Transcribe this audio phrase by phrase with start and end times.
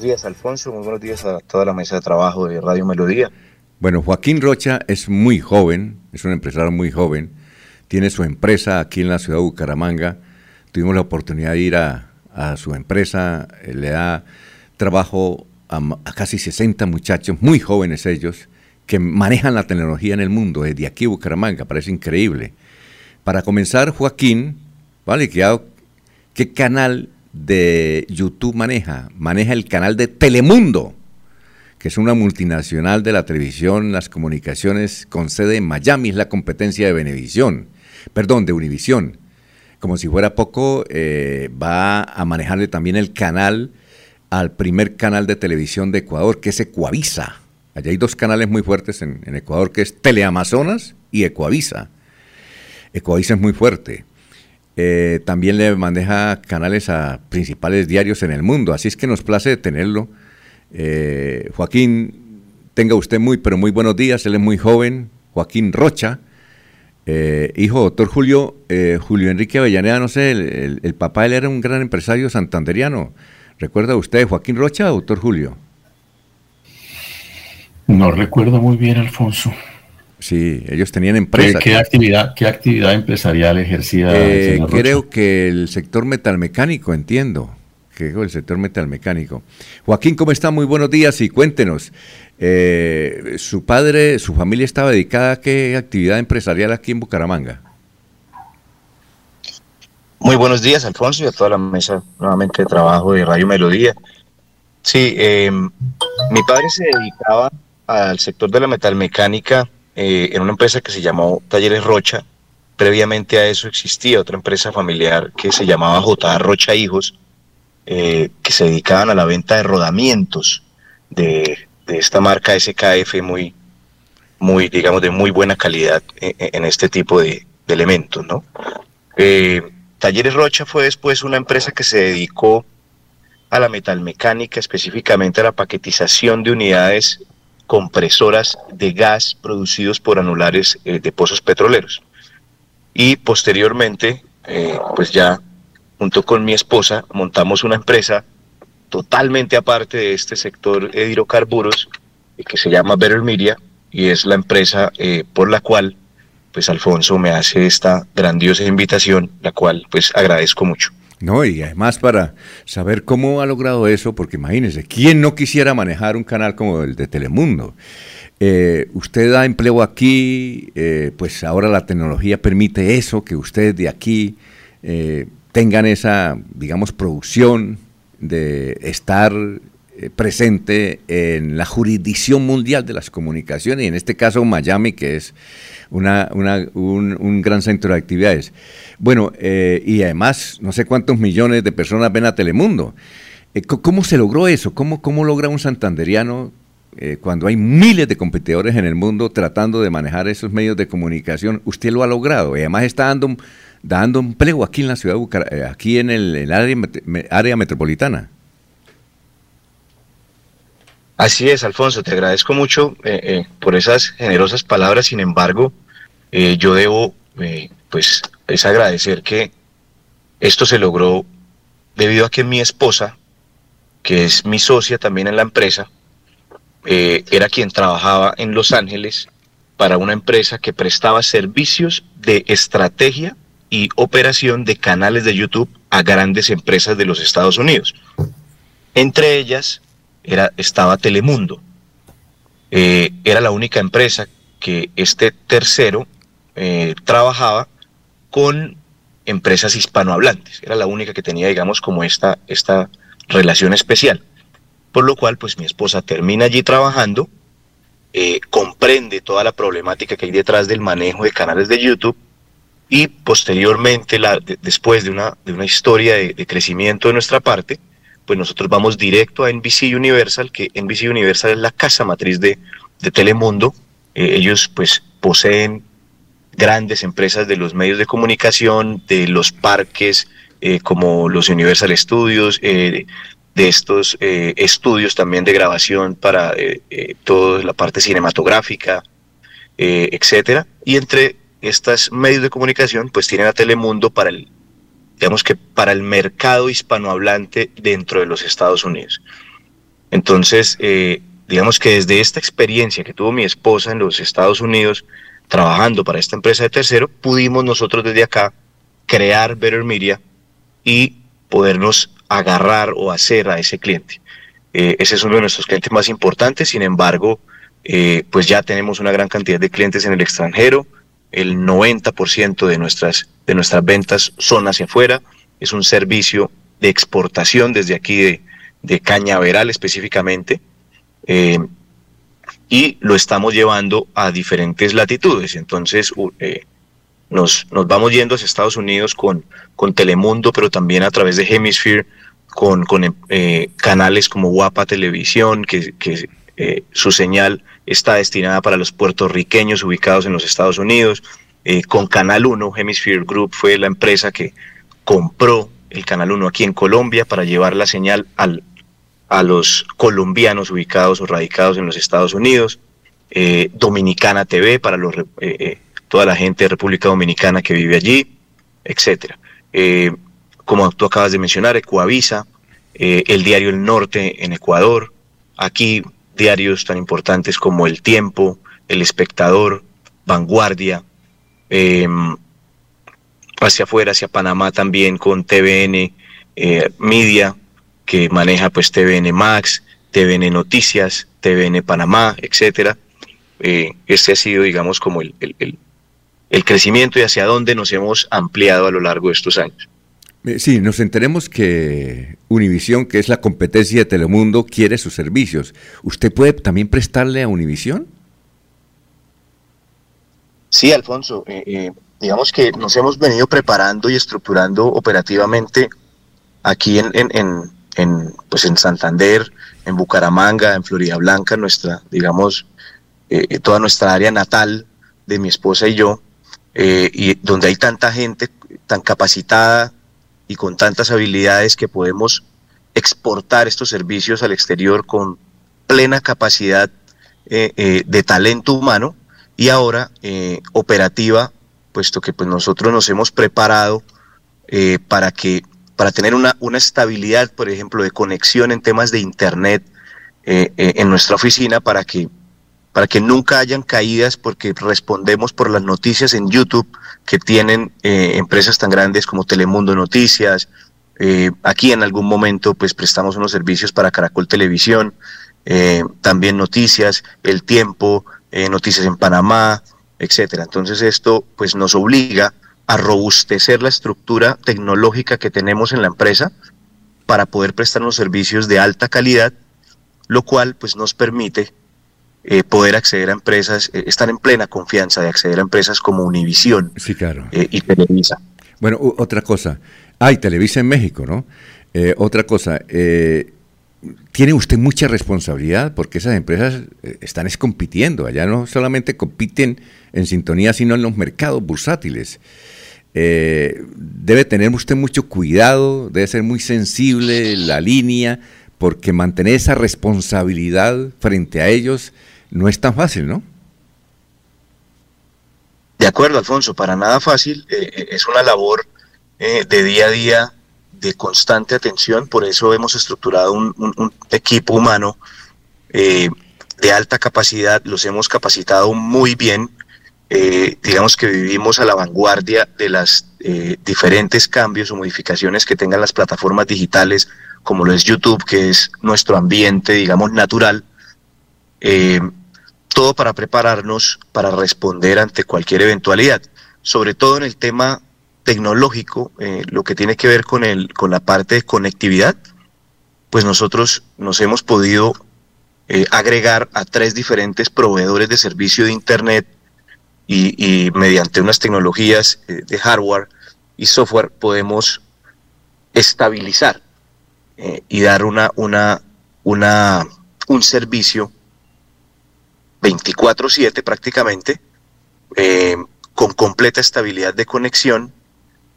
[0.00, 0.72] Buenos días, Alfonso.
[0.72, 3.30] Muy buenos días a toda la mesa de trabajo de Radio Melodía.
[3.80, 7.32] Bueno, Joaquín Rocha es muy joven, es un empresario muy joven.
[7.86, 10.16] Tiene su empresa aquí en la ciudad de Bucaramanga.
[10.72, 12.08] Tuvimos la oportunidad de ir a,
[12.56, 13.46] su empresa.
[13.60, 14.24] Eh, le da
[14.78, 15.82] trabajo a,
[16.16, 18.48] casi 60 muchachos, muy jóvenes ellos,
[18.86, 21.66] que manejan la tecnología en el mundo desde aquí Bucaramanga.
[21.66, 22.54] Parece increíble.
[23.22, 24.60] Para comenzar, Joaquín,
[25.04, 25.28] ¿vale?
[25.28, 25.44] ¿Qué,
[26.32, 29.08] qué canal de YouTube maneja?
[29.16, 30.94] Maneja el canal de Telemundo,
[31.78, 36.28] que es una multinacional de la televisión, las comunicaciones, con sede en Miami, es la
[36.28, 37.66] competencia de Venevisión,
[38.12, 39.18] perdón, de Univisión.
[39.78, 43.70] Como si fuera poco, eh, va a manejarle también el canal
[44.28, 47.40] al primer canal de televisión de Ecuador, que es Ecuavisa.
[47.74, 51.88] Allá hay dos canales muy fuertes en, en Ecuador, que es Teleamazonas y Ecuavisa.
[52.92, 54.04] Ecuavisa es muy fuerte.
[54.82, 59.22] Eh, también le maneja canales a principales diarios en el mundo, así es que nos
[59.22, 60.08] place tenerlo.
[60.72, 62.14] Eh, Joaquín,
[62.72, 66.20] tenga usted muy, pero muy buenos días, él es muy joven, Joaquín Rocha,
[67.04, 68.56] eh, hijo doctor Julio,
[69.00, 73.12] Julio Enrique Avellaneda, no sé, el, papá él era un gran empresario santanderiano.
[73.58, 75.58] ¿Recuerda usted Joaquín Rocha, doctor Julio?
[77.86, 79.52] No recuerdo muy bien, Alfonso.
[80.20, 81.62] Sí, ellos tenían empresas.
[81.62, 84.10] ¿Qué, actividad, qué actividad empresarial ejercía?
[84.12, 87.54] Eh, creo que el sector metalmecánico, entiendo.
[87.96, 89.42] Que el sector metalmecánico.
[89.86, 90.50] Joaquín, ¿cómo está?
[90.50, 91.92] Muy buenos días y cuéntenos.
[92.38, 97.62] Eh, ¿Su padre, su familia estaba dedicada a qué actividad empresarial aquí en Bucaramanga?
[100.18, 103.94] Muy buenos días, Alfonso, y a toda la mesa nuevamente de trabajo de Radio Melodía.
[104.82, 107.50] Sí, eh, mi padre se dedicaba
[107.86, 112.24] al sector de la metalmecánica eh, en una empresa que se llamó Talleres Rocha.
[112.76, 116.38] Previamente a eso existía otra empresa familiar que se llamaba J.
[116.38, 117.18] Rocha Hijos,
[117.86, 120.62] eh, que se dedicaban a la venta de rodamientos
[121.10, 123.52] de, esta marca SKF muy,
[124.38, 128.44] muy, digamos, de muy buena calidad en, este tipo de, elementos, ¿no?
[129.16, 129.62] Eh,
[129.98, 132.64] Talleres Rocha fue después una empresa que se dedicó
[133.50, 137.20] a la metalmecánica, específicamente a la paquetización de unidades
[137.70, 142.02] compresoras de gas producidos por anulares eh, de pozos petroleros.
[142.92, 145.40] Y posteriormente, eh, pues ya
[145.96, 148.24] junto con mi esposa montamos una empresa
[148.88, 151.88] totalmente aparte de este sector de hidrocarburos
[152.38, 153.56] eh, que se llama Better Media
[153.92, 154.90] y es la empresa
[155.32, 155.94] por la cual
[156.50, 160.90] pues Alfonso me hace esta grandiosa invitación, la cual pues agradezco mucho.
[161.20, 166.16] No, y además para saber cómo ha logrado eso, porque imagínese, ¿quién no quisiera manejar
[166.16, 167.74] un canal como el de Telemundo?
[168.40, 173.90] Eh, usted da empleo aquí, eh, pues ahora la tecnología permite eso, que ustedes de
[173.90, 174.36] aquí
[174.82, 177.78] eh, tengan esa, digamos, producción
[178.18, 179.32] de estar
[180.16, 185.34] presente en la jurisdicción mundial de las comunicaciones, y en este caso Miami, que es
[185.90, 188.54] una, un, un gran centro de actividades.
[189.00, 192.94] Bueno, eh, y además, no sé cuántos millones de personas ven a Telemundo.
[193.54, 194.74] Eh, ¿Cómo se logró eso?
[194.74, 196.52] ¿Cómo, cómo logra un santanderiano,
[196.98, 200.86] eh, cuando hay miles de competidores en el mundo tratando de manejar esos medios de
[200.86, 201.62] comunicación?
[201.64, 203.38] Usted lo ha logrado y además está dando,
[203.82, 205.16] dando empleo aquí en la ciudad
[205.50, 206.76] de aquí en el, área,
[207.30, 208.28] área metropolitana.
[211.16, 212.96] Así es, Alfonso, te agradezco mucho
[213.60, 215.06] por esas generosas palabras.
[215.06, 215.72] Sin embargo,
[216.32, 217.14] yo debo
[217.88, 219.52] pues es agradecer que
[220.40, 221.24] esto se logró
[221.96, 223.16] debido a que mi esposa,
[224.02, 225.90] que es mi socia también en la empresa,
[226.84, 229.28] eh, era quien trabajaba en Los Ángeles
[229.76, 233.36] para una empresa que prestaba servicios de estrategia
[233.68, 237.94] y operación de canales de YouTube a grandes empresas de los Estados Unidos.
[238.94, 239.80] Entre ellas
[240.24, 241.60] era, estaba Telemundo.
[242.70, 244.26] Eh, era la única empresa
[244.58, 246.06] que este tercero
[246.62, 247.68] eh, trabajaba
[248.28, 248.76] con
[249.24, 250.62] empresas hispanohablantes.
[250.62, 252.90] Era la única que tenía, digamos, como esta, esta
[253.28, 254.22] relación especial.
[254.92, 257.30] Por lo cual, pues mi esposa termina allí trabajando,
[258.12, 262.16] eh, comprende toda la problemática que hay detrás del manejo de canales de YouTube
[262.90, 267.80] y posteriormente, la, después de una, de una historia de, crecimiento de nuestra parte,
[268.26, 272.58] pues nosotros vamos directo a NBC Universal, que NBC Universal es la casa matriz de,
[273.00, 273.72] de Telemundo.
[274.14, 275.84] Eh, ellos pues poseen
[276.52, 280.28] grandes empresas de los medios de comunicación, de los parques
[280.60, 283.06] eh, como los Universal Studios, eh,
[283.54, 286.54] de estos eh, estudios también de grabación para
[287.24, 289.02] toda la parte cinematográfica,
[289.76, 290.66] etcétera.
[290.84, 294.48] Y entre estos medios de comunicación, pues tienen a Telemundo para el,
[295.18, 299.20] digamos que para el mercado hispanohablante dentro de los Estados Unidos.
[300.10, 300.78] Entonces,
[301.48, 305.04] digamos que desde esta experiencia que tuvo mi esposa en los Estados Unidos,
[305.50, 308.54] trabajando para esta empresa de tercero, pudimos nosotros desde acá
[309.04, 310.20] crear Better Media
[310.84, 311.16] y
[311.48, 314.22] podernos agarrar o hacer a ese cliente.
[314.72, 317.40] Eh, ese es uno de nuestros clientes más importantes, sin embargo,
[317.82, 320.86] eh, pues ya tenemos una gran cantidad de clientes en el extranjero,
[321.32, 325.20] el 90% de nuestras, de nuestras ventas son hacia afuera,
[325.58, 328.40] es un servicio de exportación desde aquí de,
[328.82, 330.60] de Cañaveral específicamente,
[331.26, 331.58] eh,
[332.70, 335.56] y lo estamos llevando a diferentes latitudes.
[335.56, 336.64] Entonces, eh,
[337.28, 339.44] nos, nos, vamos yendo hacia Estados Unidos con,
[339.74, 342.06] con Telemundo, pero también a través de Hemisphere,
[342.46, 346.28] con, con eh, canales como Guapa Televisión, que, que
[346.92, 351.22] su señal está destinada para los puertorriqueños ubicados en los Estados Unidos.
[351.88, 354.52] con Canal 1, Hemisphere Group fue la empresa que
[355.04, 358.62] compró el Canal 1 aquí en Colombia para llevar la señal al,
[359.30, 362.80] a los colombianos ubicados o radicados en los Estados Unidos,
[363.30, 365.78] eh, Dominicana TV para los, eh, eh,
[366.08, 368.36] toda la gente de República Dominicana que vive allí,
[368.84, 369.38] etcétera.
[370.64, 372.44] como tú acabas de mencionar, Ecuavisa,
[372.94, 375.12] el diario El Norte en Ecuador,
[375.56, 376.02] aquí
[376.36, 379.84] diarios tan importantes como El Tiempo, El Espectador,
[380.26, 381.04] Vanguardia,
[383.60, 386.12] hacia afuera, hacia Panamá también con TVN,
[386.98, 387.56] Media,
[388.10, 392.98] que maneja pues TVN Max, TVN Noticias, TVN Panamá, etcétera.
[393.60, 398.88] Eh, este ha sido, digamos, como el, el, crecimiento y hacia dónde nos hemos ampliado
[398.88, 399.88] a lo largo de estos años.
[400.44, 405.72] Eh, sí, nos enteremos que Univisión, que es la competencia de Telemundo, quiere sus servicios.
[406.02, 408.08] ¿Usted puede también prestarle a Univisión?
[410.68, 411.44] Sí, Alfonso.
[411.46, 415.88] Eh, digamos que nos hemos venido preparando y estructurando operativamente
[416.64, 417.70] aquí en, en,
[418.48, 419.52] pues en Santander,
[419.84, 422.66] en Bucaramanga, en Florida Blanca, nuestra, digamos,
[423.28, 424.86] eh, toda nuestra área natal
[425.26, 426.20] de mi esposa y yo,
[426.74, 428.48] eh, y donde hay tanta gente
[428.86, 429.92] tan capacitada
[430.48, 432.44] y con tantas habilidades que podemos
[432.94, 435.38] exportar estos servicios al exterior con
[435.86, 436.90] plena capacidad
[437.46, 439.14] eh, de talento humano
[439.56, 440.10] y ahora
[440.72, 441.52] operativa,
[441.92, 444.02] puesto que pues nosotros nos hemos preparado
[445.08, 445.62] para que
[446.00, 449.82] para tener una, una estabilidad, por ejemplo, de conexión en temas de Internet
[450.44, 452.30] eh, eh, en nuestra oficina para que,
[452.94, 456.88] para que nunca hayan caídas porque respondemos por las noticias en YouTube
[457.26, 460.70] que tienen eh, empresas tan grandes como Telemundo Noticias.
[461.62, 465.12] aquí en algún momento pues prestamos unos servicios para Caracol Televisión,
[466.22, 468.24] también noticias, El Tiempo,
[468.70, 469.82] noticias en Panamá,
[470.18, 470.62] etcétera.
[470.62, 472.54] Entonces esto pues nos obliga
[472.90, 476.50] a robustecer la estructura tecnológica que tenemos en la empresa
[477.24, 479.52] para poder prestar unos servicios de alta calidad,
[480.26, 481.72] lo cual pues nos permite
[482.42, 486.24] eh, poder acceder a empresas, eh, estar en plena confianza de acceder a empresas como
[486.24, 487.46] Univisión sí, claro.
[487.52, 488.40] Eh, y Televisa.
[488.80, 489.78] Bueno, otra cosa,
[490.18, 491.44] hay Televisa en México, ¿no?
[492.16, 492.80] otra cosa,
[494.32, 496.82] tiene usted mucha responsabilidad porque esas empresas
[497.20, 499.80] están es compitiendo, allá no solamente compiten
[500.12, 502.40] en sintonía, sino en los mercados bursátiles.
[503.14, 508.40] Eh, debe tener usted mucho cuidado, debe ser muy sensible la línea,
[508.78, 512.12] porque mantener esa responsabilidad frente a ellos
[512.50, 513.42] no es tan fácil, ¿no?
[515.98, 518.86] De acuerdo, Alfonso, para nada fácil, eh, eh, es una labor
[519.38, 520.52] de día a día,
[520.92, 525.16] de constante atención, por eso hemos estructurado un equipo humano
[526.80, 529.70] de alta capacidad, los hemos capacitado muy bien,
[530.32, 535.74] eh, digamos que vivimos a la vanguardia de las eh, diferentes cambios o modificaciones que
[535.74, 537.28] tengan las plataformas digitales,
[537.64, 540.84] como lo es YouTube, que es nuestro ambiente, digamos, natural.
[541.80, 542.20] Eh,
[542.94, 546.42] todo para prepararnos para responder ante cualquier eventualidad,
[546.82, 548.00] sobre todo en el tema
[548.44, 549.32] tecnológico,
[549.70, 552.36] lo que tiene que ver con, el, con la parte de conectividad,
[553.30, 555.14] pues nosotros nos hemos podido
[556.10, 559.46] agregar a tres diferentes proveedores de servicio de Internet
[560.32, 563.28] y, mediante unas tecnologías eh, de hardware
[563.76, 565.02] y software podemos
[565.92, 566.82] estabilizar
[567.56, 569.02] eh, y dar una, una,
[569.42, 570.06] una,
[570.46, 571.32] un servicio
[572.80, 574.60] 24/7 prácticamente,
[575.34, 575.76] eh,
[576.14, 578.12] con completa estabilidad de conexión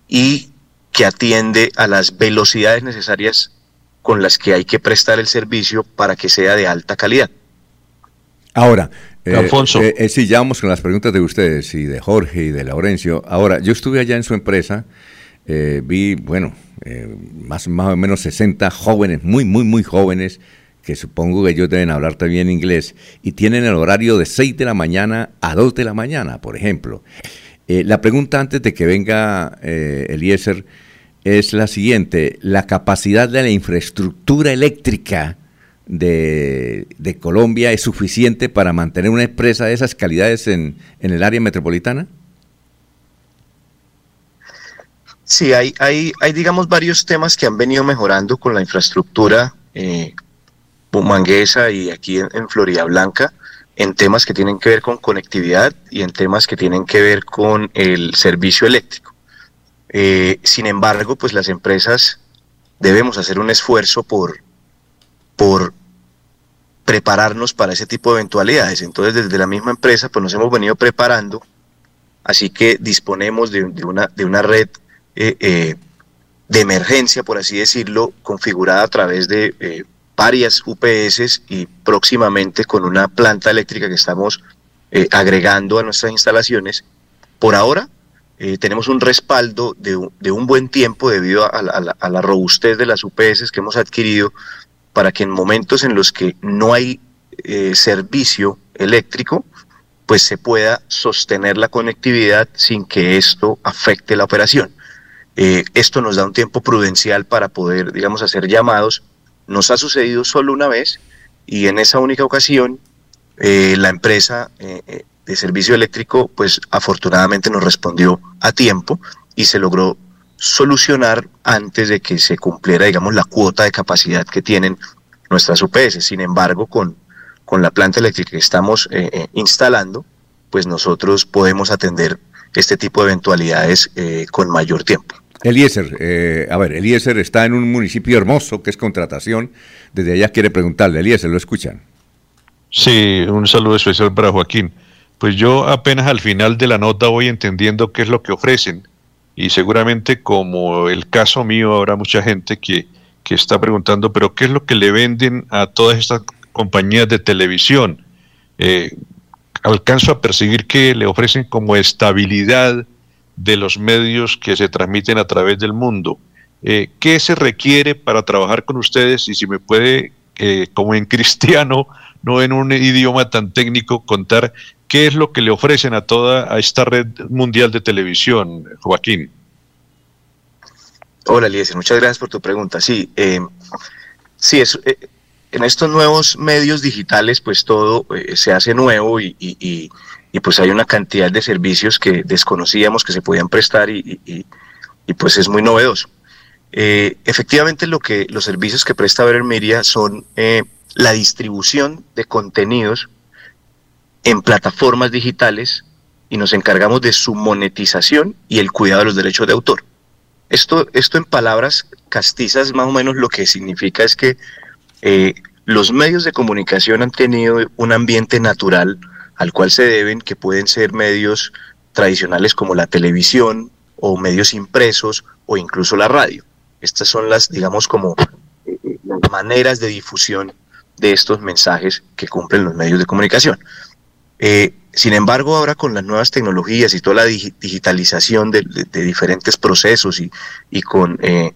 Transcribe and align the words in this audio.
y 0.07 0.51
que 0.91 1.05
atiende 1.05 1.71
a 1.75 1.85
las 1.85 2.17
velocidades 2.17 2.81
necesarias 2.81 3.51
con 4.01 4.23
las 4.23 4.39
que 4.39 4.53
hay 4.53 4.65
que 4.65 4.79
prestar 4.79 5.19
el 5.19 5.27
servicio 5.27 5.83
para 5.83 6.15
que 6.15 6.29
sea 6.29 6.55
de 6.55 6.67
alta 6.67 6.95
calidad. 6.95 7.29
Ahora, 8.53 8.89
eh, 9.25 9.35
Alfonso. 9.35 9.81
Eh, 9.81 9.95
eh, 9.97 10.09
sí, 10.09 10.27
ya 10.27 10.39
vamos 10.39 10.61
con 10.61 10.69
las 10.69 10.81
preguntas 10.81 11.11
de 11.13 11.19
ustedes 11.19 11.73
y 11.73 11.85
de 11.85 11.99
Jorge 11.99 12.45
y 12.45 12.49
de 12.51 12.63
Laurencio. 12.63 13.23
Ahora, 13.27 13.59
yo 13.59 13.71
estuve 13.71 13.99
allá 13.99 14.15
en 14.15 14.23
su 14.23 14.33
empresa, 14.33 14.85
vi, 15.45 16.15
bueno, 16.15 16.53
más, 17.33 17.67
más 17.67 17.93
o 17.93 17.97
menos 17.97 18.21
60 18.21 18.69
jóvenes, 18.71 19.23
muy, 19.23 19.45
muy, 19.45 19.63
muy 19.63 19.83
jóvenes, 19.83 20.39
que 20.83 20.95
supongo 20.95 21.43
que 21.43 21.51
ellos 21.51 21.69
deben 21.69 21.89
hablar 21.89 22.15
también 22.15 22.49
inglés, 22.49 22.95
y 23.21 23.31
tienen 23.31 23.63
el 23.63 23.73
horario 23.73 24.17
de 24.17 24.25
6 24.25 24.57
de 24.57 24.65
la 24.65 24.73
mañana 24.73 25.31
a 25.41 25.55
2 25.55 25.73
de 25.73 25.83
la 25.85 25.93
mañana, 25.93 26.41
por 26.41 26.57
ejemplo. 26.57 27.03
Eh, 27.67 27.83
la 27.85 28.01
pregunta 28.01 28.39
antes 28.39 28.61
de 28.61 28.73
que 28.73 28.85
venga 28.85 29.57
eh, 29.61 30.07
Eliezer 30.09 30.65
es 31.23 31.53
la 31.53 31.67
siguiente, 31.67 32.37
la 32.41 32.67
capacidad 32.67 33.29
de 33.29 33.41
la 33.41 33.49
infraestructura 33.49 34.51
eléctrica 34.51 35.37
de, 35.85 37.17
Colombia 37.19 37.71
es 37.71 37.81
suficiente 37.81 38.49
para 38.49 38.73
mantener 38.73 39.11
una 39.11 39.23
empresa 39.23 39.65
de 39.65 39.73
esas 39.73 39.95
calidades 39.95 40.47
en, 40.47 40.77
el 40.99 41.23
área 41.23 41.41
metropolitana? 41.41 42.07
Sí, 45.25 45.53
hay, 45.53 45.73
hay, 45.79 46.33
digamos, 46.33 46.67
varios 46.67 47.05
temas 47.05 47.37
que 47.37 47.45
han 47.45 47.57
venido 47.57 47.83
mejorando 47.83 48.37
con 48.37 48.53
la 48.53 48.61
infraestructura 48.61 49.55
eh, 49.73 50.13
bumanguesa 50.91 51.71
y 51.71 51.89
aquí 51.89 52.19
en, 52.19 52.49
Florida 52.49 52.83
Blanca, 52.83 53.33
en 53.75 53.95
temas 53.95 54.25
que 54.25 54.33
tienen 54.33 54.59
que 54.59 54.69
ver 54.69 54.81
con 54.81 54.97
conectividad 54.97 55.73
y 55.89 56.03
en 56.03 56.11
temas 56.11 56.45
que 56.45 56.55
tienen 56.55 56.85
que 56.85 57.01
ver 57.01 57.25
con 57.25 57.71
el 57.73 58.13
servicio 58.15 58.67
eléctrico. 58.67 59.15
Eh, 59.89 60.39
sin 60.43 60.67
embargo, 60.67 61.15
pues 61.15 61.33
las 61.33 61.49
empresas 61.49 62.19
debemos 62.79 63.17
hacer 63.17 63.39
un 63.39 63.49
esfuerzo 63.49 64.03
por, 64.03 64.39
por 65.35 65.73
prepararnos 66.85 67.53
para 67.53 67.73
ese 67.73 67.85
tipo 67.85 68.11
de 68.11 68.19
eventualidades. 68.19 68.81
Entonces, 68.81 69.13
desde 69.13 69.37
la 69.37 69.47
misma 69.47 69.71
empresa, 69.71 70.09
pues 70.09 70.23
nos 70.23 70.33
hemos 70.33 70.51
venido 70.51 70.75
preparando, 70.75 71.41
así 72.23 72.49
que 72.49 72.77
disponemos 72.79 73.51
de, 73.51 73.63
una, 73.63 74.07
de 74.07 74.25
una 74.25 74.41
red 74.41 74.69
eh, 75.15 75.37
eh, 75.39 75.75
de 76.47 76.59
emergencia, 76.59 77.23
por 77.23 77.37
así 77.37 77.57
decirlo, 77.57 78.13
configurada 78.21 78.83
a 78.83 78.87
través 78.87 79.27
de 79.27 79.55
eh, 79.59 79.83
varias 80.15 80.61
UPS 80.65 81.43
y 81.47 81.65
próximamente 81.65 82.65
con 82.65 82.83
una 82.83 83.07
planta 83.07 83.49
eléctrica 83.49 83.87
que 83.87 83.95
estamos 83.95 84.43
agregando 85.09 85.79
a 85.79 85.83
nuestras 85.83 86.11
instalaciones. 86.11 86.85
Por 87.39 87.55
ahora, 87.55 87.89
tenemos 88.59 88.87
un 88.87 89.01
respaldo 89.01 89.75
de, 89.75 89.95
un 89.95 90.45
buen 90.45 90.69
tiempo 90.69 91.09
debido 91.09 91.45
a, 91.45 91.47
a 91.99 92.09
la 92.09 92.21
robustez 92.21 92.77
de 92.77 92.85
las 92.85 93.03
UPS 93.03 93.51
que 93.51 93.59
hemos 93.59 93.75
adquirido 93.75 94.31
para 94.93 95.11
que 95.11 95.23
en 95.23 95.31
momentos 95.31 95.83
en 95.83 95.95
los 95.95 96.11
que 96.11 96.35
no 96.41 96.73
hay 96.73 96.99
eh, 97.43 97.75
servicio 97.75 98.59
eléctrico, 98.75 99.43
pues 100.05 100.21
se 100.21 100.37
pueda 100.37 100.81
sostener 100.87 101.57
la 101.57 101.67
conectividad 101.67 102.47
sin 102.53 102.85
que 102.85 103.17
esto 103.17 103.57
afecte 103.63 104.15
la 104.15 104.23
operación. 104.23 104.71
Eh, 105.35 105.63
esto 105.73 106.01
nos 106.01 106.15
da 106.15 106.25
un 106.25 106.33
tiempo 106.33 106.61
prudencial 106.61 107.25
para 107.25 107.49
poder, 107.49 107.91
digamos, 107.91 108.21
hacer 108.21 108.47
llamados. 108.47 109.03
Nos 109.47 109.71
ha 109.71 109.77
sucedido 109.77 110.23
solo 110.23 110.53
una 110.53 110.67
vez 110.67 110.99
y 111.47 111.67
en 111.67 111.79
esa 111.79 111.99
única 111.99 112.23
ocasión 112.23 112.79
eh, 113.37 113.75
la 113.77 113.89
empresa 113.89 114.51
de 114.59 115.35
servicio 115.35 115.73
eléctrico, 115.73 116.27
pues 116.27 116.61
afortunadamente 116.69 117.49
nos 117.49 117.63
respondió 117.63 118.19
a 118.41 118.51
tiempo 118.51 118.99
y 119.35 119.45
se 119.45 119.57
logró 119.57 119.97
solucionar 120.43 121.29
antes 121.45 121.87
de 121.87 122.01
que 122.01 122.19
se 122.19 122.37
cumpliera, 122.37 122.85
digamos, 122.85 123.13
la 123.13 123.23
cuota 123.23 123.63
de 123.63 123.71
capacidad 123.71 124.25
que 124.25 124.41
tienen 124.41 124.77
nuestras 125.29 125.61
UPS. 125.61 126.03
Sin 126.03 126.19
embargo, 126.19 126.67
con, 126.67 126.97
con 127.45 127.61
la 127.61 127.71
planta 127.71 128.01
eléctrica 128.01 128.31
que 128.31 128.39
estamos 128.39 128.89
eh, 128.91 129.09
eh, 129.13 129.27
instalando, 129.31 130.05
pues 130.49 130.67
nosotros 130.67 131.25
podemos 131.25 131.71
atender 131.71 132.19
este 132.53 132.75
tipo 132.75 133.03
de 133.03 133.11
eventualidades 133.11 133.89
eh, 133.95 134.25
con 134.31 134.49
mayor 134.49 134.83
tiempo. 134.83 135.15
Eliezer, 135.43 136.47
a 136.51 136.57
ver, 136.57 136.73
Eliezer 136.73 137.17
está 137.19 137.45
en 137.45 137.53
un 137.53 137.71
municipio 137.71 138.17
hermoso 138.17 138.61
que 138.61 138.69
es 138.69 138.75
contratación. 138.75 139.51
Desde 139.93 140.11
allá 140.11 140.27
quiere 140.27 140.49
preguntarle, 140.49 140.99
Eliezer, 140.99 141.29
¿lo 141.29 141.37
escuchan? 141.37 141.81
Sí, 142.69 143.25
un 143.29 143.47
saludo 143.47 143.77
especial 143.77 144.13
para 144.13 144.31
Joaquín. 144.31 144.73
Pues 145.19 145.37
yo 145.37 145.69
apenas 145.69 146.07
al 146.07 146.19
final 146.19 146.57
de 146.57 146.67
la 146.67 146.77
nota 146.77 147.07
voy 147.07 147.29
entendiendo 147.29 147.93
qué 147.93 148.01
es 148.01 148.09
lo 148.09 148.21
que 148.21 148.33
ofrecen 148.33 148.83
y 149.35 149.49
seguramente 149.49 150.21
como 150.21 150.89
el 150.89 151.09
caso 151.09 151.43
mío 151.43 151.75
habrá 151.75 151.95
mucha 151.95 152.21
gente 152.21 152.57
que, 152.57 152.87
está 153.29 153.59
preguntando, 153.59 154.13
pero 154.13 154.35
¿qué 154.35 154.45
es 154.45 154.51
lo 154.51 154.63
que 154.63 154.75
le 154.75 154.91
venden 154.91 155.47
a 155.49 155.65
todas 155.65 155.97
estas 155.97 156.21
compañías 156.51 157.07
de 157.07 157.17
televisión? 157.17 158.05
Eh, 158.59 158.95
alcanzo 159.63 160.11
a 160.11 160.21
percibir 160.21 160.67
que 160.67 160.93
le 160.93 161.07
ofrecen 161.07 161.45
como 161.45 161.75
estabilidad 161.75 162.85
de 163.35 163.57
los 163.57 163.79
medios 163.79 164.37
que 164.37 164.55
se 164.55 164.69
transmiten 164.69 165.17
a 165.17 165.25
través 165.25 165.57
del 165.57 165.73
mundo. 165.73 166.19
Eh, 166.61 166.91
¿Qué 166.99 167.19
se 167.19 167.33
requiere 167.33 167.95
para 167.95 168.23
trabajar 168.23 168.65
con 168.65 168.77
ustedes? 168.77 169.27
Y 169.27 169.33
si 169.33 169.47
me 169.47 169.57
puede, 169.57 170.13
eh, 170.37 170.67
como 170.73 170.93
en 170.93 171.05
cristiano, 171.07 171.87
no 172.21 172.41
en 172.41 172.53
un 172.53 172.71
idioma 172.71 173.29
tan 173.29 173.51
técnico, 173.51 174.05
contar 174.05 174.53
¿Qué 174.93 175.07
es 175.07 175.15
lo 175.15 175.31
que 175.31 175.41
le 175.41 175.49
ofrecen 175.49 175.95
a 175.95 176.01
toda 176.01 176.53
a 176.53 176.59
esta 176.59 176.85
red 176.85 177.07
mundial 177.27 177.71
de 177.71 177.81
televisión, 177.81 178.69
Joaquín? 178.79 179.31
Hola, 181.25 181.47
Eliezer, 181.47 181.75
muchas 181.75 181.97
gracias 181.97 182.19
por 182.19 182.29
tu 182.29 182.39
pregunta. 182.39 182.79
Sí, 182.79 183.11
eh, 183.15 183.39
sí, 184.37 184.61
es, 184.61 184.79
eh, 184.85 184.99
en 185.51 185.63
estos 185.63 185.89
nuevos 185.89 186.37
medios 186.37 186.83
digitales, 186.83 187.41
pues 187.41 187.65
todo 187.65 188.05
eh, 188.15 188.35
se 188.35 188.51
hace 188.51 188.75
nuevo 188.75 189.19
y, 189.19 189.35
y, 189.39 189.89
pues 190.41 190.59
hay 190.59 190.69
una 190.69 190.85
cantidad 190.85 191.31
de 191.31 191.41
servicios 191.41 191.97
que 191.97 192.21
desconocíamos 192.23 193.03
que 193.03 193.13
se 193.13 193.23
podían 193.23 193.49
prestar 193.49 193.89
y, 193.89 194.45
pues 195.17 195.39
es 195.39 195.49
muy 195.49 195.63
novedoso. 195.63 196.07
efectivamente, 196.71 197.87
lo 197.87 197.97
que 197.97 198.27
los 198.29 198.45
servicios 198.45 198.85
que 198.85 198.93
presta 198.93 199.25
Media 199.41 199.83
son 199.83 200.23
la 200.93 201.13
distribución 201.13 202.05
de 202.15 202.25
contenidos 202.25 203.09
en 204.23 204.41
plataformas 204.41 205.11
digitales 205.11 205.83
y 206.29 206.37
nos 206.37 206.53
encargamos 206.53 207.01
de 207.01 207.13
su 207.13 207.35
monetización 207.35 208.35
y 208.47 208.59
el 208.59 208.71
cuidado 208.71 208.99
de 209.01 209.05
los 209.05 209.15
derechos 209.15 209.47
de 209.47 209.53
autor. 209.53 209.83
Esto, 210.49 210.87
esto 210.93 211.17
en 211.17 211.25
palabras 211.25 211.87
castizas 212.09 212.73
más 212.73 212.87
o 212.87 212.91
menos 212.91 213.15
lo 213.15 213.29
que 213.29 213.45
significa 213.45 214.03
es 214.03 214.15
que 214.15 214.37
eh, 215.01 215.33
los 215.65 215.91
medios 215.91 216.23
de 216.23 216.31
comunicación 216.31 217.01
han 217.01 217.11
tenido 217.11 217.59
un 217.75 217.91
ambiente 217.91 218.39
natural 218.39 218.99
al 219.35 219.51
cual 219.51 219.71
se 219.71 219.83
deben, 219.83 220.21
que 220.21 220.35
pueden 220.35 220.67
ser 220.67 220.93
medios 220.93 221.53
tradicionales 221.91 222.53
como 222.53 222.75
la 222.75 222.87
televisión 222.87 223.71
o 223.97 224.17
medios 224.17 224.53
impresos 224.53 225.23
o 225.45 225.57
incluso 225.57 225.95
la 225.95 226.07
radio. 226.07 226.43
Estas 226.81 227.07
son 227.07 227.29
las, 227.29 227.49
digamos, 227.49 227.87
como 227.87 228.15
eh, 228.65 228.97
maneras 229.31 229.79
de 229.79 229.87
difusión 229.87 230.53
de 230.97 231.13
estos 231.13 231.39
mensajes 231.41 232.03
que 232.15 232.27
cumplen 232.27 232.65
los 232.65 232.75
medios 232.75 232.99
de 232.99 233.05
comunicación. 233.05 233.59
Eh, 234.39 234.73
sin 234.93 235.13
embargo, 235.13 235.55
ahora 235.55 235.75
con 235.75 235.93
las 235.93 236.03
nuevas 236.03 236.31
tecnologías 236.31 236.93
y 236.93 236.99
toda 236.99 237.17
la 237.17 237.25
digitalización 237.25 238.51
de, 238.51 238.63
diferentes 238.91 239.57
procesos 239.57 240.21
y, 240.69 240.81
con, 240.81 241.17
eh, 241.21 241.53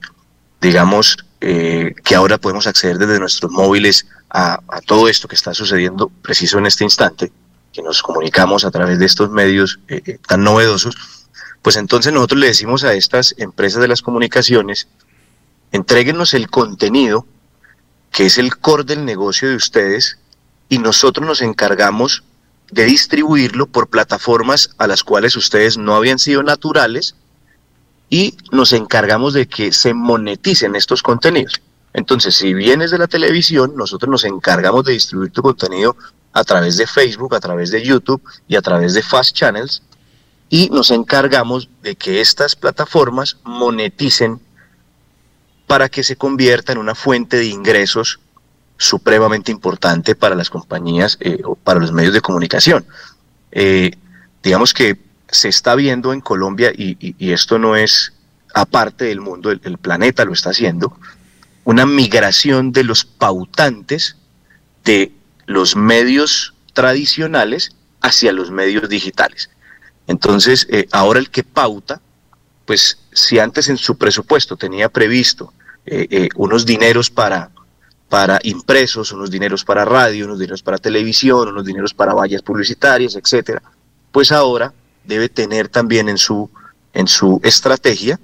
digamos, 0.59 1.17
eh, 1.41 1.93
que 2.03 2.15
ahora 2.15 2.39
podemos 2.39 2.65
acceder 2.65 2.97
desde 2.97 3.19
nuestros 3.19 3.51
móviles 3.51 4.07
a, 4.29 4.59
todo 4.85 5.07
esto 5.07 5.27
que 5.27 5.35
está 5.35 5.53
sucediendo 5.53 6.09
preciso 6.21 6.57
en 6.57 6.65
este 6.65 6.83
instante, 6.83 7.31
que 7.71 7.83
nos 7.83 8.01
comunicamos 8.01 8.65
a 8.65 8.71
través 8.71 8.97
de 8.97 9.05
estos 9.05 9.29
medios 9.29 9.79
tan 10.27 10.43
novedosos, 10.43 10.95
pues 11.61 11.75
entonces 11.75 12.11
nosotros 12.11 12.39
le 12.39 12.47
decimos 12.47 12.83
a 12.83 12.93
estas 12.93 13.35
empresas 13.37 13.81
de 13.81 13.87
las 13.87 14.01
comunicaciones, 14.01 14.87
entreguenos 15.71 16.33
el 16.33 16.49
contenido 16.49 17.25
que 18.11 18.25
es 18.25 18.37
el 18.37 18.57
core 18.57 18.83
del 18.83 19.05
negocio 19.05 19.47
de 19.49 19.55
ustedes 19.55 20.17
y 20.69 20.79
nosotros 20.79 21.27
nos 21.27 21.41
encargamos 21.41 22.23
de 22.71 22.85
distribuirlo 22.85 23.67
por 23.67 23.87
plataformas 23.87 24.71
a 24.77 24.87
las 24.87 25.03
cuales 25.03 25.35
ustedes 25.35 25.77
no 25.77 25.95
habían 25.95 26.19
sido 26.19 26.43
naturales 26.43 27.15
y 28.09 28.35
nos 28.51 28.73
encargamos 28.73 29.33
de 29.33 29.47
que 29.47 29.71
se 29.71 29.93
moneticen 29.93 30.75
estos 30.75 31.03
contenidos. 31.03 31.61
Entonces, 31.93 32.35
si 32.35 32.53
vienes 32.53 32.91
de 32.91 32.97
la 32.97 33.07
televisión, 33.07 33.73
nosotros 33.75 34.09
nos 34.09 34.23
encargamos 34.23 34.85
de 34.85 34.93
distribuir 34.93 35.31
tu 35.31 35.41
contenido 35.41 35.95
a 36.33 36.43
través 36.43 36.77
de 36.77 36.85
Facebook, 36.85 37.33
a 37.35 37.39
través 37.39 37.71
de 37.71 37.83
YouTube 37.83 38.21
y 38.47 38.55
a 38.55 38.61
través 38.61 38.93
de 38.93 39.01
Fast 39.01 39.35
Channels 39.35 39.81
y 40.49 40.69
nos 40.69 40.91
encargamos 40.91 41.69
de 41.81 41.95
que 41.95 42.21
estas 42.21 42.55
plataformas 42.55 43.37
moneticen 43.43 44.39
para 45.65 45.89
que 45.89 46.03
se 46.03 46.15
convierta 46.15 46.71
en 46.71 46.77
una 46.77 46.95
fuente 46.95 47.37
de 47.37 47.47
ingresos 47.47 48.19
supremamente 48.77 49.51
importante 49.51 50.15
para 50.15 50.35
las 50.35 50.49
compañías 50.49 51.17
eh, 51.19 51.41
o 51.43 51.55
para 51.55 51.79
los 51.79 51.91
medios 51.91 52.13
de 52.13 52.21
comunicación. 52.21 52.85
Eh, 53.51 53.91
digamos 54.43 54.73
que 54.73 54.97
se 55.29 55.49
está 55.49 55.75
viendo 55.75 56.13
en 56.13 56.21
Colombia, 56.21 56.71
y, 56.75 57.15
esto 57.31 57.59
no 57.59 57.75
es 57.75 58.13
aparte 58.53 59.05
del 59.05 59.19
mundo, 59.19 59.51
el, 59.51 59.77
planeta 59.77 60.23
lo 60.23 60.33
está 60.33 60.51
haciendo, 60.51 60.97
una 61.65 61.85
migración 61.85 62.71
de 62.71 62.83
los 62.83 63.03
pautantes 63.03 64.15
de 64.85 65.11
los 65.47 65.75
medios 65.75 66.53
tradicionales 66.73 67.75
hacia 68.01 68.31
los 68.31 68.51
medios 68.51 68.87
digitales. 68.87 69.49
Entonces, 70.05 70.65
eh, 70.69 70.87
ahora 70.91 71.19
el 71.19 71.29
que 71.29 71.43
pauta, 71.43 71.99
pues 72.65 72.99
si 73.11 73.39
antes 73.39 73.67
en 73.67 73.77
su 73.77 73.97
presupuesto 73.97 74.55
tenía 74.55 74.89
previsto 74.89 75.53
unos 76.35 76.65
dineros 76.65 77.09
para 77.09 77.49
para 78.09 78.39
impresos, 78.43 79.11
unos 79.11 79.29
dineros 79.29 79.63
para 79.65 79.83
radio, 79.83 80.25
unos 80.25 80.39
dineros 80.39 80.63
para 80.63 80.77
televisión, 80.77 81.49
unos 81.49 81.65
dineros 81.65 81.93
para 81.93 82.13
vallas 82.13 82.41
publicitarias, 82.41 83.15
etcétera, 83.15 83.61
pues 84.11 84.31
ahora 84.31 84.73
debe 85.03 85.29
tener 85.29 85.67
también 85.67 86.09
en 86.09 86.17
su, 86.17 86.49
en 86.93 87.07
su 87.07 87.39
estrategia 87.43 88.19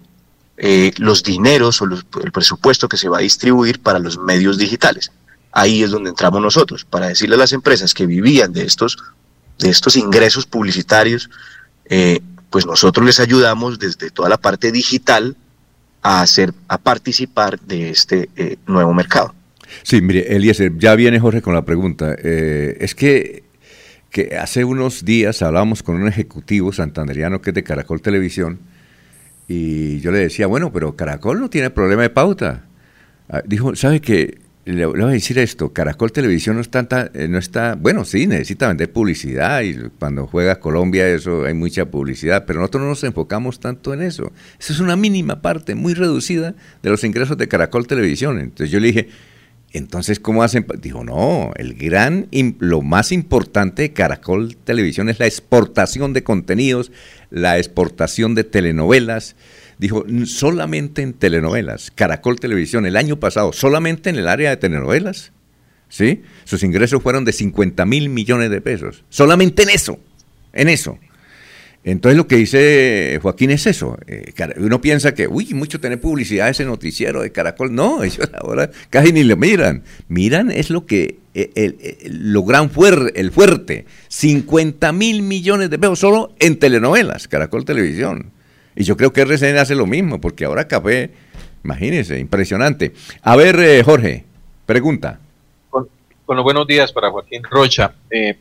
eh, 0.58 0.94
los 0.98 1.24
dineros 1.24 1.82
o 1.82 1.86
el 1.86 2.32
presupuesto 2.32 2.88
que 2.88 2.98
se 2.98 3.10
va 3.10 3.18
a 3.18 3.22
distribuir 3.22 3.82
para 3.82 4.00
los 4.00 4.18
medios 4.18 4.58
digitales. 4.58 5.12
Ahí 5.52 5.84
es 5.84 5.92
donde 5.92 6.10
entramos 6.10 6.42
nosotros, 6.42 6.86
para 6.86 7.08
decirle 7.08 7.36
a 7.36 7.40
las 7.40 7.54
empresas 7.54 7.94
que 7.94 8.06
vivían 8.06 8.54
de 8.54 8.64
estos, 8.64 8.98
de 9.60 9.70
estos 9.70 9.96
ingresos 9.96 10.46
publicitarios, 10.46 11.30
eh, 11.86 12.22
pues 12.50 12.66
nosotros 12.66 13.06
les 13.06 13.20
ayudamos 13.20 13.80
desde 13.80 14.12
toda 14.12 14.30
la 14.30 14.38
parte 14.38 14.72
digital 14.72 15.36
a 16.02 16.22
hacer, 16.22 16.54
a 16.68 16.78
participar 16.78 17.60
de 17.60 17.90
este 17.90 18.30
eh, 18.36 18.58
nuevo 18.66 18.94
mercado. 18.94 19.34
Sí, 19.82 20.02
mire, 20.02 20.36
Eliezer, 20.36 20.78
ya 20.78 20.96
viene 20.96 21.20
Jorge 21.20 21.42
con 21.42 21.54
la 21.54 21.66
pregunta. 21.66 22.16
Eh, 22.24 22.78
es 22.80 22.94
que, 22.94 23.44
que 24.12 24.38
hace 24.38 24.64
unos 24.64 25.04
días 25.04 25.42
hablábamos 25.42 25.82
con 25.82 25.96
un 25.96 26.08
ejecutivo 26.08 26.72
santanderiano 26.72 27.42
que 27.42 27.50
es 27.50 27.54
de 27.56 27.64
Caracol 27.64 28.02
Televisión 28.02 28.60
y 29.48 30.00
yo 30.00 30.12
le 30.12 30.20
decía, 30.20 30.48
bueno, 30.48 30.72
pero 30.72 30.96
Caracol 30.96 31.40
no 31.40 31.50
tiene 31.50 31.70
problema 31.70 32.04
de 32.04 32.10
pauta. 32.10 32.66
Ah, 33.30 33.42
dijo, 33.46 33.76
¿sabe 33.76 34.00
qué? 34.00 34.40
Le, 34.66 34.86
voy 34.86 35.02
a 35.02 35.08
decir 35.08 35.38
esto, 35.40 35.74
Caracol 35.74 36.14
Televisión 36.14 36.56
no 36.56 36.62
está, 36.62 37.12
eh, 37.14 37.28
no 37.28 37.38
está, 37.38 37.76
bueno, 37.76 38.06
sí, 38.06 38.28
necesita 38.28 38.70
vender 38.70 38.94
publicidad 38.94 39.62
y 39.62 39.76
cuando 40.00 40.26
juega 40.26 40.62
Colombia 40.62 41.06
eso 41.10 41.44
hay 41.44 41.54
mucha 41.54 41.86
publicidad, 41.86 42.46
pero 42.48 42.60
nosotros 42.60 42.84
no 42.84 42.90
nos 42.90 43.04
enfocamos 43.04 43.60
tanto 43.60 43.94
en 43.94 44.02
eso. 44.02 44.32
Eso 44.58 44.72
es 44.72 44.80
una 44.80 44.96
mínima 44.96 45.42
parte, 45.42 45.76
muy 45.76 45.94
reducida 45.94 46.56
de 46.82 46.90
los 46.90 47.04
ingresos 47.04 47.38
de 47.38 47.50
Caracol 47.50 47.88
Televisión. 47.88 48.40
Entonces 48.40 48.72
yo 48.72 48.80
le 48.80 48.88
dije, 48.88 49.10
entonces, 49.74 50.20
¿cómo 50.20 50.44
hacen? 50.44 50.68
Dijo, 50.80 51.04
no, 51.04 51.52
el 51.56 51.74
gran, 51.74 52.28
lo 52.60 52.84
más 52.84 53.12
importante 53.12 53.82
de 53.82 53.94
Caracol 53.94 54.56
Televisión 54.56 55.10
es 55.10 55.18
la 55.20 55.26
exportación 55.26 56.14
de 56.14 56.24
contenidos, 56.24 56.92
la 57.32 57.58
exportación 57.58 58.36
de 58.36 58.44
telenovelas. 58.44 59.36
Dijo, 59.80 60.06
solamente 60.26 61.02
en 61.02 61.14
telenovelas, 61.14 61.90
Caracol 61.90 62.40
Televisión, 62.40 62.86
el 62.86 62.96
año 62.96 63.20
pasado, 63.20 63.52
solamente 63.52 64.12
en 64.12 64.18
el 64.18 64.28
área 64.28 64.52
de 64.52 64.58
telenovelas, 64.58 65.32
¿sí? 65.90 66.22
Sus 66.44 66.62
ingresos 66.62 67.02
fueron 67.02 67.26
de 67.26 67.34
50 67.34 67.84
mil 67.88 68.10
millones 68.10 68.52
de 68.52 68.62
pesos, 68.62 69.04
solamente 69.10 69.64
en 69.64 69.70
eso, 69.72 70.00
en 70.54 70.70
eso. 70.70 71.00
Entonces 71.84 72.18
lo 72.18 72.28
que 72.28 72.38
dice 72.38 73.20
Joaquín 73.22 73.52
es 73.52 73.68
eso. 73.68 73.98
Eh, 74.08 74.34
uno 74.58 74.80
piensa 74.80 75.14
que, 75.14 75.28
uy, 75.28 75.54
mucho 75.54 75.80
tener 75.82 76.00
publicidad 76.00 76.50
ese 76.50 76.66
noticiero 76.66 77.22
de 77.22 77.32
Caracol. 77.32 77.76
No, 77.76 78.04
ellos 78.04 78.30
ahora 78.40 78.70
casi 78.90 79.12
ni 79.12 79.24
lo 79.24 79.36
miran. 79.36 79.84
Miran 80.08 80.50
es 80.50 80.70
lo 80.70 80.86
que, 80.86 81.18
eh, 81.34 81.52
el, 81.56 81.78
eh, 81.82 81.98
lo 82.10 82.44
gran 82.44 82.72
el 83.16 83.32
fuerte. 83.32 83.86
50 84.08 84.92
mil 84.94 85.24
millones 85.24 85.70
de 85.70 85.80
pesos 85.80 86.00
solo 86.00 86.34
en 86.40 86.58
telenovelas, 86.58 87.28
Caracol 87.28 87.66
Televisión. 87.66 88.32
Y 88.76 88.86
yo 88.86 88.98
creo 88.98 89.14
que 89.14 89.22
RCN 89.22 89.58
hace 89.58 89.76
lo 89.76 89.86
mismo, 89.86 90.20
porque 90.20 90.46
ahora 90.46 90.68
Café, 90.68 91.12
imagínense, 91.64 92.18
impresionante. 92.18 92.94
A 93.22 93.36
ver, 93.36 93.84
Jorge, 93.84 94.26
pregunta. 94.66 95.20
Los 96.28 96.44
buenos 96.44 96.66
días 96.66 96.92
para 96.92 97.12
Joaquín 97.12 97.44
Rocha. 97.44 97.94
Eh, 98.10 98.38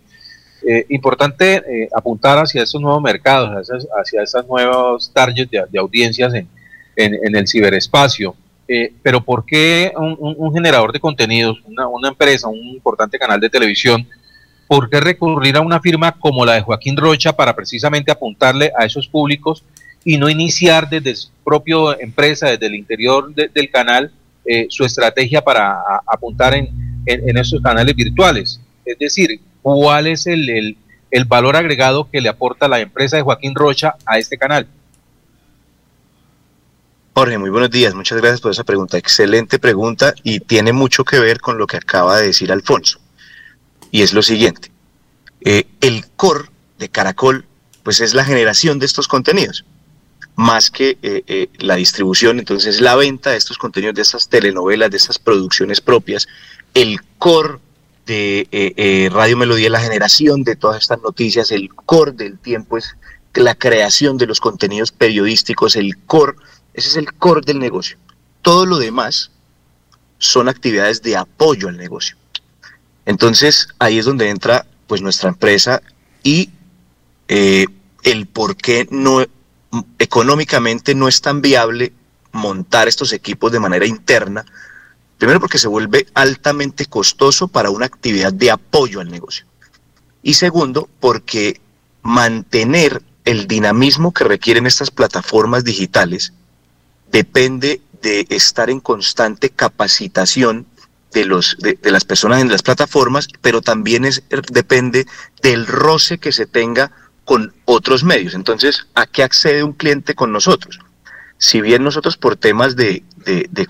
importante 0.89 1.57
eh, 1.57 1.89
apuntar 1.95 2.39
hacia 2.39 2.63
esos 2.63 2.81
nuevos 2.81 3.03
mercados, 3.03 3.69
hacia, 3.99 4.23
esos 4.23 4.47
nuevos 4.47 5.11
targets 5.13 5.51
de, 5.51 5.79
audiencias 5.79 6.33
en, 6.35 6.49
el 6.97 7.49
ciberespacio. 7.49 8.35
Eh, 8.69 8.93
pero 9.03 9.23
¿por 9.23 9.45
qué 9.45 9.93
un, 9.97 10.53
generador 10.55 10.93
de 10.93 11.01
contenidos, 11.01 11.63
una, 11.67 12.09
empresa, 12.09 12.49
un 12.49 12.59
importante 12.59 13.19
canal 13.19 13.41
de 13.41 13.51
televisión, 13.51 14.07
por 14.69 14.89
qué 14.89 15.01
recurrir 15.01 15.57
a 15.57 15.61
una 15.61 15.81
firma 15.81 16.13
como 16.13 16.47
la 16.47 16.55
de 16.55 16.63
Joaquín 16.63 16.97
Rocha 16.97 17.33
para 17.33 17.55
precisamente 17.55 18.13
apuntarle 18.13 18.73
a 18.79 18.85
esos 18.85 19.09
públicos 19.09 19.65
y 20.05 20.17
no 20.17 20.29
iniciar 20.29 20.89
desde 20.89 21.15
su 21.17 21.29
propia 21.45 21.77
empresa, 22.01 22.49
desde 22.49 22.67
el 22.67 22.75
interior 22.75 23.35
del 23.35 23.71
canal, 23.71 24.13
su 24.69 24.85
estrategia 24.85 25.43
para 25.43 25.81
apuntar 26.07 26.55
en, 26.55 26.69
en 27.07 27.37
esos 27.37 27.61
canales 27.61 27.95
virtuales? 27.95 28.61
Es 28.85 28.99
decir, 28.99 29.41
cuál 29.63 30.09
es 30.09 30.27
el, 30.27 30.77
valor 31.27 31.57
agregado 31.57 32.11
que 32.11 32.21
le 32.21 32.29
aporta 32.29 32.69
la 32.69 32.81
empresa 32.81 33.17
de 33.17 33.23
Joaquín 33.23 33.55
Rocha 33.55 33.95
a 34.05 34.19
este 34.19 34.37
canal. 34.37 34.67
Jorge, 37.15 37.39
muy 37.39 37.51
buenos 37.51 37.71
días. 37.71 37.95
Muchas 37.95 38.19
gracias 38.19 38.41
por 38.41 38.51
esa 38.51 38.65
pregunta. 38.65 38.97
Excelente 38.97 39.59
pregunta 39.59 40.15
y 40.23 40.41
tiene 40.41 40.73
mucho 40.73 41.05
que 41.05 41.21
ver 41.21 41.41
con 41.41 41.59
lo 41.59 41.67
que 41.67 41.77
acaba 41.77 42.17
de 42.17 42.29
decir 42.29 42.51
Alfonso. 42.51 42.99
Y 43.91 44.03
es 44.03 44.15
lo 44.15 44.23
siguiente. 44.23 44.71
Eh, 45.43 45.67
el 45.81 46.07
core 46.17 46.49
de 46.79 46.89
Caracol, 46.89 47.45
pues 47.83 48.01
es 48.01 48.15
la 48.15 48.25
generación 48.25 48.79
de 48.79 48.87
estos 48.87 49.09
contenidos, 49.09 49.65
más 50.37 50.71
que 50.71 50.97
eh, 51.03 51.23
eh, 51.27 51.49
la 51.59 51.77
distribución. 51.77 52.39
Entonces, 52.39 52.81
la 52.81 52.97
venta 52.97 53.31
de 53.31 53.37
estos 53.37 53.59
contenidos, 53.59 53.95
de 53.95 54.03
estas 54.03 54.29
telenovelas, 54.31 54.91
de 54.91 54.97
estas 54.97 55.19
producciones 55.19 55.83
propias, 55.83 56.27
el 56.73 57.01
core 57.19 57.59
de 58.07 58.49
eh, 58.51 58.75
eh, 58.77 59.11
Radio 59.13 59.37
Melodía, 59.37 59.71
la 59.71 59.81
generación 59.81 60.45
de 60.45 60.57
todas 60.57 60.83
estas 60.83 61.01
noticias, 61.03 61.51
el 61.51 61.73
core 61.75 62.13
del 62.13 62.39
tiempo 62.39 62.77
es 62.77 62.97
la 63.35 63.55
creación 63.55 64.19
de 64.19 64.27
los 64.27 64.41
contenidos 64.41 64.93
periodísticos, 64.93 65.77
el 65.77 65.97
core, 66.07 66.35
ese 66.75 66.89
es 66.89 66.97
el 66.97 67.13
core 67.15 67.43
del 67.45 67.59
negocio. 67.59 67.97
Todo 68.43 68.67
lo 68.67 68.79
demás 68.79 69.31
son 70.19 70.49
actividades 70.49 71.03
de 71.03 71.17
apoyo 71.17 71.69
al 71.69 71.77
negocio. 71.77 72.17
Entonces 73.07 73.69
ahí 73.79 73.99
es 73.99 74.05
donde 74.05 74.29
entra 74.29 74.67
pues 74.87 75.01
nuestra 75.01 75.29
empresa 75.29 75.83
y 76.23 76.51
eh, 77.29 77.67
el 78.03 78.27
por 78.27 78.57
qué 78.57 78.87
no 78.91 79.25
económicamente 79.99 80.95
no 80.95 81.09
es 81.09 81.21
tan 81.21 81.41
viable 81.41 81.93
montar 82.33 82.89
estos 82.89 83.13
equipos 83.13 83.53
de 83.53 83.61
manera 83.61 83.87
interna 83.87 84.45
Primero 85.23 85.39
porque 85.39 85.59
se 85.59 85.69
vuelve 85.69 86.09
altamente 86.15 86.87
costoso 86.87 87.47
para 87.47 87.71
una 87.71 87.87
actividad 87.87 88.33
de 88.33 88.51
apoyo 88.51 88.99
al 88.99 89.09
negocio. 89.09 89.47
Y 90.21 90.35
segundo, 90.35 90.89
porque 90.99 91.61
mantener 92.03 93.01
el 93.25 93.47
dinamismo 93.47 94.13
que 94.13 94.25
requieren 94.25 94.67
estas 94.67 94.91
plataformas 94.91 95.63
digitales 95.63 96.33
depende 97.13 97.81
de 98.03 98.27
estar 98.31 98.69
en 98.69 98.81
constante 98.81 99.51
capacitación 99.51 100.67
de, 101.13 101.25
los, 101.25 101.57
de, 101.61 101.79
las 101.85 102.05
personas 102.05 102.41
en 102.41 102.49
las 102.49 102.63
plataformas, 102.63 103.29
pero 103.41 103.63
también 103.63 104.05
es, 104.05 104.25
depende 104.51 105.07
del 105.41 105.69
roce 105.69 106.19
que 106.19 106.33
se 106.33 106.47
tenga 106.47 106.91
con 107.25 107.55
otros 107.65 108.03
medios. 108.03 108.35
Entonces, 108.35 108.89
¿a 108.97 109.07
qué 109.07 109.23
accede 109.23 109.63
un 109.63 109.75
cliente 109.75 110.17
con 110.17 110.33
nosotros? 110.33 110.81
Si 111.39 111.61
bien 111.61 111.85
nosotros 111.85 112.17
por 112.17 112.35
temas 112.35 112.75
de, 112.75 113.05
de, 113.25 113.67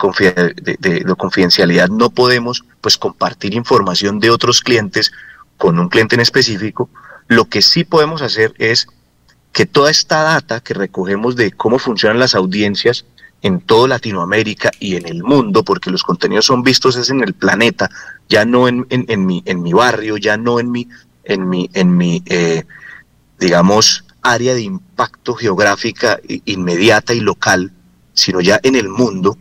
confidencialidad 1.16 1.88
no 1.88 2.10
podemos 2.10 2.64
pues 2.80 2.98
compartir 2.98 3.54
información 3.54 4.18
de 4.20 4.30
otros 4.30 4.60
clientes 4.60 5.12
con 5.56 5.78
un 5.78 5.88
cliente 5.88 6.16
en 6.16 6.20
específico, 6.20 6.90
lo 7.28 7.44
que 7.46 7.62
sí 7.62 7.84
podemos 7.84 8.22
hacer 8.22 8.52
es 8.58 8.88
que 9.52 9.66
toda 9.66 9.90
esta 9.90 10.22
data 10.22 10.60
que 10.60 10.74
recogemos 10.74 11.36
de 11.36 11.52
cómo 11.52 11.78
funcionan 11.78 12.18
las 12.18 12.34
audiencias 12.34 13.04
en 13.42 13.60
toda 13.60 13.88
Latinoamérica 13.88 14.70
y 14.78 14.96
en 14.96 15.06
el 15.06 15.22
mundo, 15.22 15.64
porque 15.64 15.90
los 15.90 16.02
contenidos 16.02 16.46
son 16.46 16.62
vistos 16.62 16.96
es 16.96 17.10
en 17.10 17.22
el 17.22 17.34
planeta, 17.34 17.90
ya 18.28 18.44
no 18.44 18.68
en, 18.68 18.86
en, 18.88 19.26
mi, 19.26 19.42
en 19.46 19.62
mi 19.62 19.72
barrio, 19.72 20.16
ya 20.16 20.36
no 20.36 20.60
en 20.60 20.70
mi, 20.70 20.88
en 21.24 21.48
mi, 21.48 21.68
en 21.74 21.96
mi 21.96 22.22
eh, 22.26 22.64
digamos, 23.38 24.04
área 24.22 24.54
de 24.54 24.62
impacto 24.62 25.34
geográfica 25.34 26.20
inmediata 26.44 27.12
y 27.12 27.20
local, 27.20 27.72
sino 28.14 28.40
ya 28.40 28.60
en 28.62 28.76
el 28.76 28.88
mundo, 28.88 29.38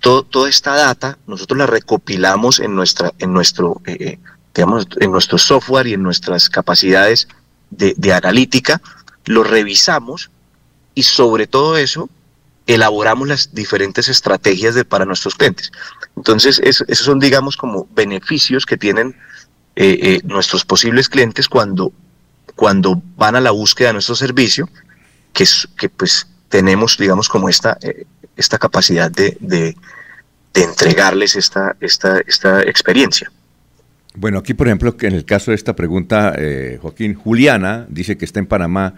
toda 0.00 0.48
esta 0.48 0.74
data 0.74 1.18
nosotros 1.26 1.58
la 1.58 1.66
recopilamos 1.66 2.60
en, 2.60 2.74
nuestra, 2.74 3.12
en, 3.18 3.32
nuestro, 3.32 3.80
eh, 3.86 3.96
eh, 4.00 4.18
digamos, 4.54 4.88
en 4.98 5.12
nuestro 5.12 5.38
software 5.38 5.86
y 5.86 5.94
en 5.94 6.02
nuestras 6.02 6.48
capacidades 6.48 7.28
de, 7.70 8.12
analítica, 8.12 8.80
lo 9.26 9.44
revisamos 9.44 10.30
y 10.94 11.04
sobre 11.04 11.46
todo 11.46 11.76
eso 11.76 12.08
elaboramos 12.66 13.28
las 13.28 13.54
diferentes 13.54 14.08
estrategias 14.08 14.74
de, 14.74 14.84
para 14.84 15.04
nuestros 15.04 15.34
clientes. 15.34 15.70
Entonces, 16.16 16.60
esos 16.60 16.98
son, 16.98 17.18
digamos, 17.20 17.56
como 17.56 17.86
beneficios 17.94 18.64
que 18.64 18.76
tienen 18.76 19.16
eh, 19.76 20.20
nuestros 20.24 20.64
posibles 20.64 21.08
clientes 21.08 21.48
cuando, 21.48 21.92
cuando 22.54 23.02
van 23.16 23.36
a 23.36 23.40
la 23.40 23.50
búsqueda 23.50 23.88
de 23.88 23.94
nuestro 23.94 24.14
servicio, 24.14 24.68
que, 25.32 25.44
que 25.76 25.88
pues 25.88 26.26
tenemos, 26.50 26.98
digamos, 26.98 27.30
como 27.30 27.48
esta, 27.48 27.78
eh, 27.80 28.04
esta 28.36 28.58
capacidad 28.58 29.10
de, 29.10 29.38
de, 29.40 29.74
entregarles 30.52 31.36
esta, 31.36 31.74
esta, 31.80 32.20
esta 32.26 32.60
experiencia. 32.62 33.32
Bueno, 34.14 34.38
aquí 34.38 34.52
por 34.52 34.66
ejemplo, 34.66 34.94
en 35.00 35.14
el 35.14 35.24
caso 35.24 35.52
de 35.52 35.54
esta 35.54 35.74
pregunta, 35.74 36.34
eh, 36.36 36.78
Joaquín, 36.82 37.14
Juliana 37.14 37.86
dice 37.88 38.18
que 38.18 38.26
está 38.26 38.40
en 38.40 38.46
Panamá 38.46 38.94